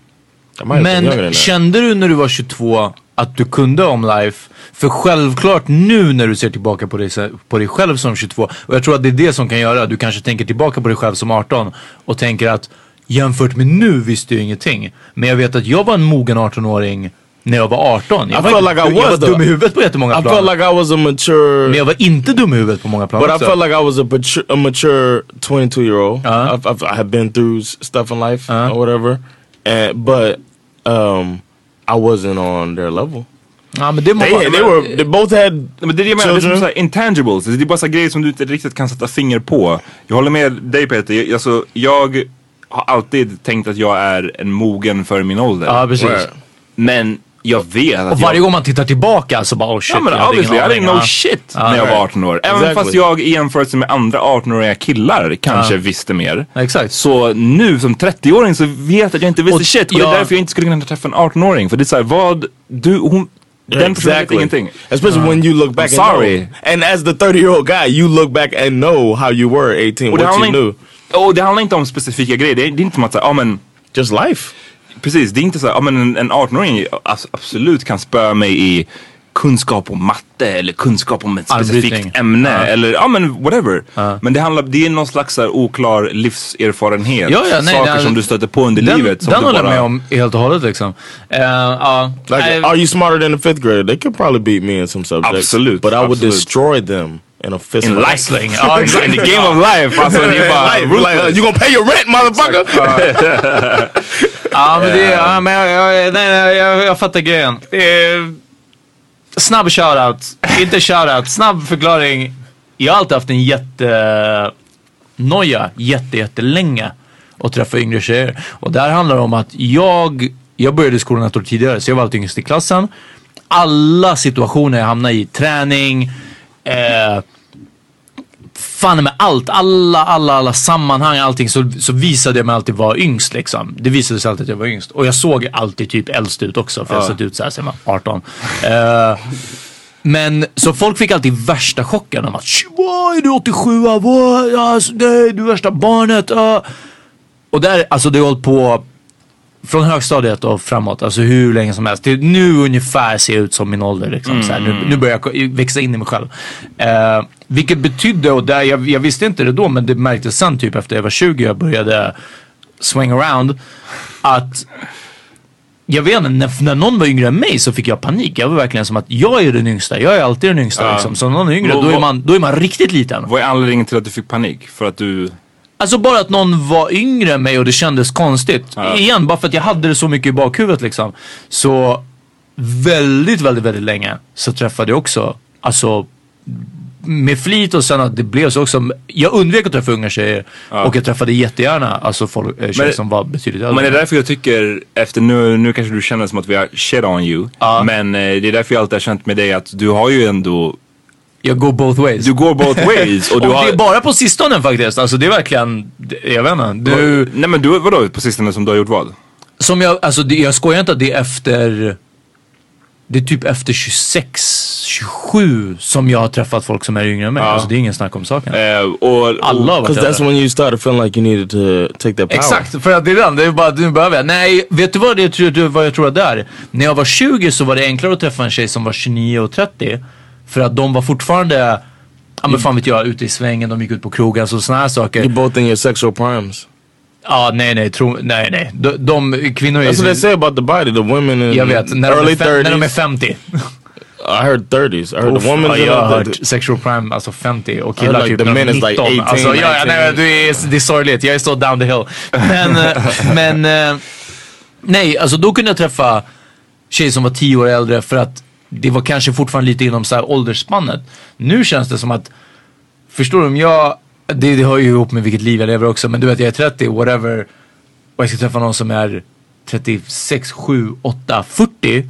[0.59, 3.45] I might have been younger than Men kände du när du var 22 att du
[3.45, 4.51] kunde om life?
[4.73, 7.11] För självklart nu när du ser tillbaka på dig,
[7.49, 9.87] på dig själv som 22 och jag tror att det är det som kan göra,
[9.87, 11.73] du kanske tänker tillbaka på dig själv som 18
[12.05, 12.71] och tänker att
[13.07, 14.93] jämfört med nu visste jag ingenting.
[15.15, 17.11] Men jag vet att jag var en mogen 18-åring
[17.43, 18.31] när jag var 18.
[18.31, 20.23] Jag I var, felt like I jag var was, dum i huvudet på jättemånga I
[20.23, 20.35] plan.
[20.35, 21.69] felt like I was a mature.
[21.69, 23.47] Men jag var inte dum i huvudet på många plan But I också.
[23.47, 26.23] felt like I was a mature, a mature 22 year old.
[26.27, 26.55] Uh-huh.
[26.55, 28.73] I've, I've, I have been through stuff in life Uh-huh.
[28.73, 29.19] or whatever,
[29.65, 30.37] and but
[30.93, 31.41] um,
[31.89, 33.25] I wasn't on their level.
[33.79, 36.17] ja, men det They, vara- they were they both had Men det är det jag
[36.19, 36.59] menar, det är som children.
[36.59, 37.45] så här intangibles.
[37.45, 39.81] Det är bara så grejer som du inte riktigt kan sätta finger på.
[40.07, 41.15] Jag håller med dig Peter.
[41.15, 42.23] Jag, alltså, jag
[42.69, 45.67] har alltid tänkt att jag är en mogen för min ålder.
[45.67, 46.29] Ja, precis.
[46.75, 47.19] Men
[47.49, 48.43] jag vet att Och varje jag...
[48.43, 49.95] gång man tittar tillbaka så bara oh shit.
[49.97, 52.01] Ja men jag hade obviously, I didn't know shit Ja, när jag var right.
[52.11, 52.41] 18 år.
[52.43, 52.75] Även Exactly.
[52.83, 55.81] fast jag i jämförelse med andra 18-åriga killar kanske Ja.
[55.81, 56.47] visste mer.
[56.55, 56.93] Exakt.
[56.93, 59.91] Så nu som 30-åring så vet jag att jag inte visste Och shit.
[59.93, 61.71] Och det jag- är därför jag inte skulle kunna träffa en 18-åring.
[61.71, 63.29] För det är såhär, vad, du, hon,
[63.67, 64.69] den personen vet ingenting.
[64.89, 65.91] Especially when you look back.
[65.91, 66.37] I'm and sorry.
[66.39, 66.73] know.
[66.73, 69.89] And as the 30 year old guy, you look back and know how you were
[69.89, 70.75] 18, Och det, what you knew.
[71.13, 72.55] och det handlar inte om specifika grejer.
[72.55, 73.59] Det är, det är inte som att säga, ja men
[73.95, 74.55] Just life.
[75.01, 78.35] Precis, det är inte så här, ja men en, en 18-åring abs- absolut kan spöa
[78.35, 78.87] mig i
[79.33, 82.65] kunskap om matte eller kunskap om ett specifikt ämne Ja.
[82.67, 83.85] eller ja men whatever.
[84.23, 87.31] Men det handlar, det är någon slags så här oklar livserfarenhet.
[87.31, 89.23] Ja, ja, nej, Saker det- som du stöter på under den, livet.
[89.23, 90.95] Som Den du håller jag bara, med om helt och hållet liksom.
[91.29, 93.85] Eh, ja, Like, nej, are you smarter than the fifth grader?
[93.85, 95.39] They could probably beat me in some subjects.
[95.39, 96.35] Absolut, But I would absolut.
[96.35, 98.07] destroy them in a fist In fight.
[98.07, 98.53] wrestling.
[98.53, 100.03] Ja exakt, in the game of life.
[100.03, 103.91] Alltså det är bara Life, like, uh, you gonna pay your rent motherfucker?
[104.51, 107.55] Ja men det, ja, men jag, jag, nej, nej, jag, jag fattar grejen.
[107.71, 107.81] Eh,
[109.37, 110.23] snabb shoutout,
[110.61, 112.35] inte shoutout, snabb förklaring.
[112.77, 114.51] Jag har alltid haft en jätte
[115.17, 116.91] noja jätte, jättelänge
[117.39, 118.41] att träffa yngre tjejer.
[118.51, 121.97] Och där handlar det om att jag, jag började skolan ett år tidigare så jag
[121.97, 122.89] var alltid yngst i klassen.
[123.49, 126.11] Alla situationer jag hamnade i, träning,
[126.65, 127.23] eh,
[128.59, 132.99] fan med allt, alla, alla, alla sammanhang, allting så, så visade jag mig alltid vara
[132.99, 133.75] yngst liksom.
[133.79, 134.91] Det visade sig alltid att jag var yngst.
[134.91, 137.07] Och jag såg alltid typ äldst ut också för jag Ja.
[137.07, 138.21] såg ut såhär sen jag var 18.
[138.63, 139.19] Eh,
[140.03, 142.33] men så folk fick alltid värsta chocken att
[142.77, 146.31] vad är du 87 vad, alltså, nej, du är värsta barnet.
[146.31, 146.63] ah."
[147.51, 148.85] Och där, alltså det har hållit på
[149.67, 152.05] från högstadiet och framåt, alltså hur länge som helst.
[152.05, 154.11] Nu ungefär ser jag ut som min ålder.
[154.11, 154.43] Liksom.
[154.43, 156.29] Så här, nu, nu börjar jag växa in i mig själv.
[156.79, 160.59] Eh, vilket betydde, och där, jag, jag visste inte det då, men det märktes sen
[160.59, 162.17] typ efter jag var 20 jag började
[162.81, 163.59] swing around.
[164.23, 164.67] Att
[165.87, 168.39] jag vet inte, när, när någon var yngre än mig så fick jag panik.
[168.39, 170.85] Jag var verkligen som att jag är den yngsta, jag är alltid den yngsta.
[170.85, 170.93] Ja.
[170.93, 171.15] Liksom.
[171.15, 173.29] Så någon är yngre, då är, man, då är man riktigt liten.
[173.29, 174.69] Vad är anledningen till att du fick panik?
[174.69, 175.31] För att du...
[175.79, 178.67] Alltså bara att någon var yngre än mig och det kändes konstigt.
[178.77, 178.97] Ja.
[178.97, 181.13] Igen, bara för att jag hade det så mycket i bakhuvudet liksom.
[181.49, 182.05] Så
[182.57, 186.07] väldigt, väldigt, väldigt länge så träffade jag också, alltså
[187.07, 188.83] med flit och sen att det blev så också.
[189.07, 192.93] Jag undvek att träffa unga tjejer och jag träffade jättegärna alltså folk, eh, tjejer Men-
[192.95, 193.75] som var betydligt äldre.
[193.75, 196.55] Men det är därför jag tycker, efter nu, nu kanske du känner som att vi
[196.55, 197.49] har shit on you.
[197.85, 200.27] Men eh, det är därför jag alltid har känt med dig att du har ju
[200.27, 200.77] ändå
[201.43, 202.25] Jag går both ways.
[202.25, 203.31] Du går both ways.
[203.31, 203.69] Och Och, du det har...
[203.69, 204.99] är bara på sistone faktiskt.
[204.99, 206.91] Alltså det är verkligen, det- jag vet inte.
[206.97, 209.15] Du, Nej men du, vadå på sistone som du har gjort vad?
[209.59, 211.97] Som jag, alltså det, jag skojar inte att det är efter
[213.09, 217.35] Det är typ efter 26, 27 som jag har träffat folk som är yngre än
[217.35, 217.43] mig.
[217.43, 217.49] Ja.
[217.49, 218.55] Alltså det är ingen snack om saken.
[218.55, 222.15] Eh, och, Alla har varit that's when you started feeling like you needed to take
[222.15, 222.39] that power.
[222.39, 223.37] Exakt, för att det är den.
[223.37, 224.27] Det är bara, nu behöver jag.
[224.27, 226.47] Nej, vet du vad, det, du, vad jag tror att det är?
[226.71, 229.39] När jag var 20 så var det enklare att träffa en tjej som var 29
[229.39, 229.99] och 30.
[230.47, 231.81] För att de var fortfarande,
[232.43, 234.83] ja men fan vet jag, ute i svängen, de gick ut på krogen, alltså sådana
[234.83, 235.25] här saker.
[235.25, 236.67] You're both in your sexual primes.
[237.29, 238.71] Ja, nej, nej, tro, nej, nej.
[238.75, 240.93] De, de kvinnor är That's what they say about the body.
[240.95, 242.63] The women in Jag vet, när de, early är fem, 30s.
[242.63, 243.37] när de är 50.
[244.29, 245.15] I heard 30s.
[245.15, 247.97] I heard Uff, the women ja, jag har the- hört sexual prime, alltså 50 och
[247.97, 249.07] killar like typ the de men är is like 19.
[249.07, 249.89] 18, alltså, ja, 19.
[249.89, 252.05] nej, det, är, det är sorgligt, jag är så down the hill.
[252.33, 253.03] Men, eh,
[253.35, 253.65] men
[253.95, 253.97] eh,
[254.81, 256.23] nej, alltså då kunde jag träffa
[256.91, 260.15] tjejer som var 10 år äldre för att det var kanske fortfarande lite inom så
[260.15, 261.01] här åldersspannet.
[261.37, 262.31] Nu känns det som att,
[263.13, 266.09] förstår du, om jag, det, det hör ju ihop med vilket liv jag lever också,
[266.09, 267.47] men du vet jag är 30, whatever,
[268.17, 269.23] och jag ska träffa någon som är
[269.69, 272.05] 36, 7, 8, 40.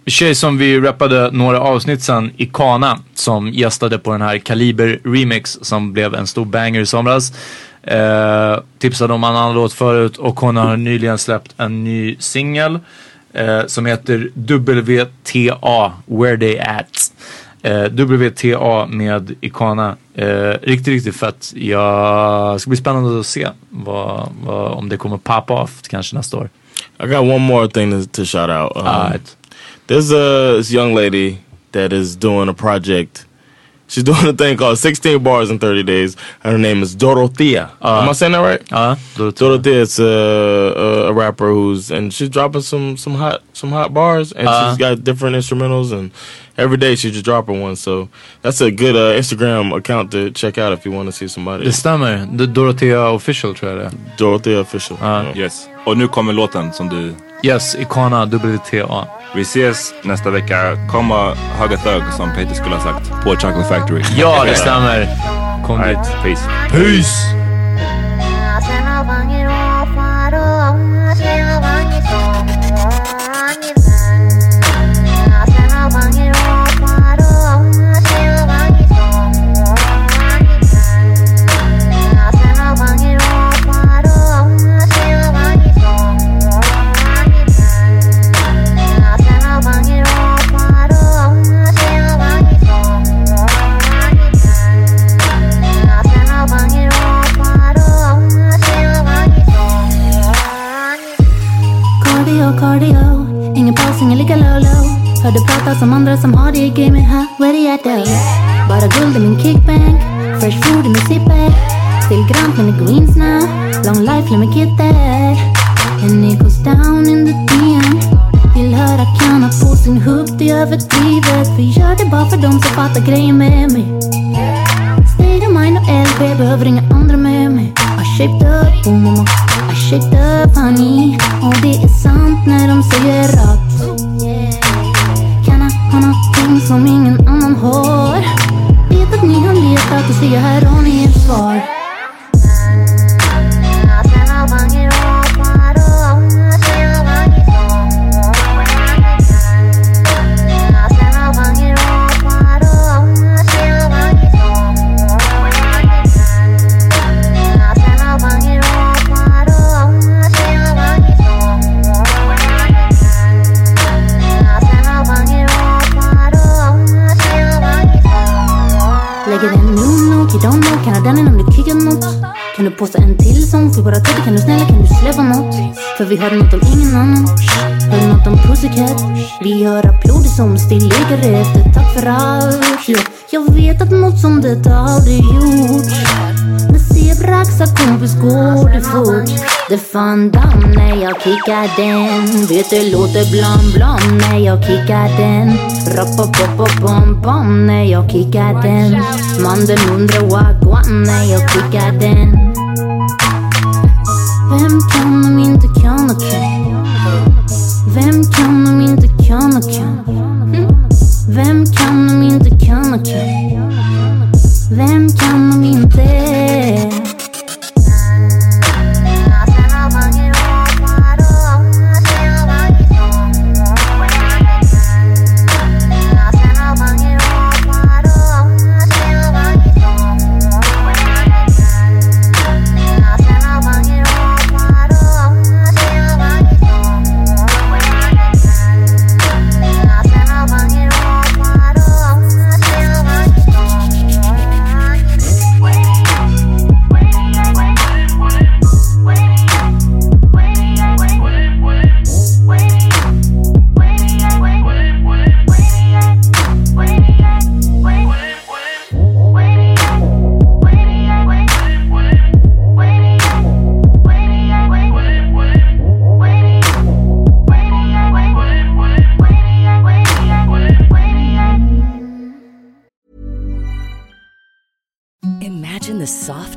[0.07, 5.59] tjej som vi rappade några avsnitt sen, Ikana, som gästade på den här Kaliber Remix
[5.63, 7.33] som blev en stor banger i somras.
[7.87, 12.79] Uh, tipsade om en annan låt förut och hon har nyligen släppt en ny singel
[13.33, 17.13] eh, som heter WTA, Where They At.
[17.63, 19.97] Eh, WTA med Ikana.
[20.15, 21.53] Eh, riktigt, riktigt fett.
[21.55, 26.37] Jag ska bli spännande att se vad, vad, om det kommer pop off kanske nästa
[26.37, 26.49] år.
[27.05, 28.77] I got one more thing to, to shout out.
[28.77, 29.37] Um, Alright.
[29.87, 31.37] There's a this young lady
[31.73, 33.27] that is doing a project.
[33.91, 36.17] She's doing a thing called 16 bars in 30 days.
[36.45, 37.71] And her name is Dorothea.
[37.83, 38.63] Am I saying that right?
[38.73, 39.83] Uh, Dorothea.
[39.83, 44.33] It's a, a, a rapper who's and she's dropping some some hot some hot bars
[44.33, 44.71] and Uh.
[44.71, 46.11] she's got different instrumentals and
[46.57, 47.75] every day she's just dropping one.
[47.77, 48.09] So
[48.43, 51.65] that's a good uh, Instagram account to check out if you want to see somebody.
[51.65, 52.29] Det stämmer.
[52.39, 53.93] The Dorothea official tror jag det är.
[54.19, 54.99] Dorothea official.
[55.37, 55.69] Yes.
[55.87, 57.15] Och nu kommer låten som du...
[57.43, 59.07] Yes, Ikana WTA.
[59.35, 60.77] Vi ses nästa vecka.
[60.91, 64.03] Kom och hugga thug som Peter skulle ha sagt på Chocolate Factory.
[64.17, 65.09] Ja, det stämmer.
[65.67, 65.87] Kom dit.
[65.97, 66.43] Alright, peace.
[66.71, 67.40] Peace!
[102.61, 104.85] Cardio, Ingen paus, ingen lika low, low
[105.23, 107.25] Hör du pratas om andra som har det i gamet huh?
[107.39, 108.13] Where är jag då?
[108.69, 110.01] Bara guld i min kickbank
[110.41, 111.51] Fresh food i min zipper
[112.05, 113.41] Still grant med greens now
[113.85, 115.37] Long life, let me get that
[116.03, 118.21] And it goes down in the DM
[118.57, 121.49] Vill höra kan han få sin hook, det är överdrivet.
[121.59, 123.87] Vi gör det bara för dem som fattar grejen med mig.
[125.15, 127.75] State of mind och LB, behöver inga andra med mig.
[128.01, 129.50] I shaped up, boom, boom, boom
[129.91, 133.71] shaped up honey Och det är sant när de säger att
[135.47, 135.63] Kan
[135.93, 138.17] ha någonting som ingen annan har.
[138.91, 140.60] Vet att ni har letat och ser här.
[176.01, 177.27] För vi hörde nåt om ingen annan.
[177.91, 179.03] Hörde nåt om Pussycat
[179.43, 182.89] Vi har applåder som stilllegare efter tack för allt.
[182.89, 183.03] Yeah.
[183.31, 185.95] Jag vet att något som det aldrig gjorts
[186.71, 189.47] När Zebraxa kompis går det fort.
[189.69, 192.47] Det fan damm när jag kickar den.
[192.47, 195.49] Vet det låter blam blam när jag kickar den.
[195.97, 199.03] Rappapapapam pam när jag kickar den.
[199.43, 202.51] Man den undrar wagwan när jag kickar den.
[204.51, 205.70] Vem kan om inte
[206.01, 206.87] kan och kan?
[207.95, 210.05] Vem kan om inte kan och kan?
[211.29, 213.73] Vem kan om inte kan och kan?
[214.71, 217.00] Vem kan om inte?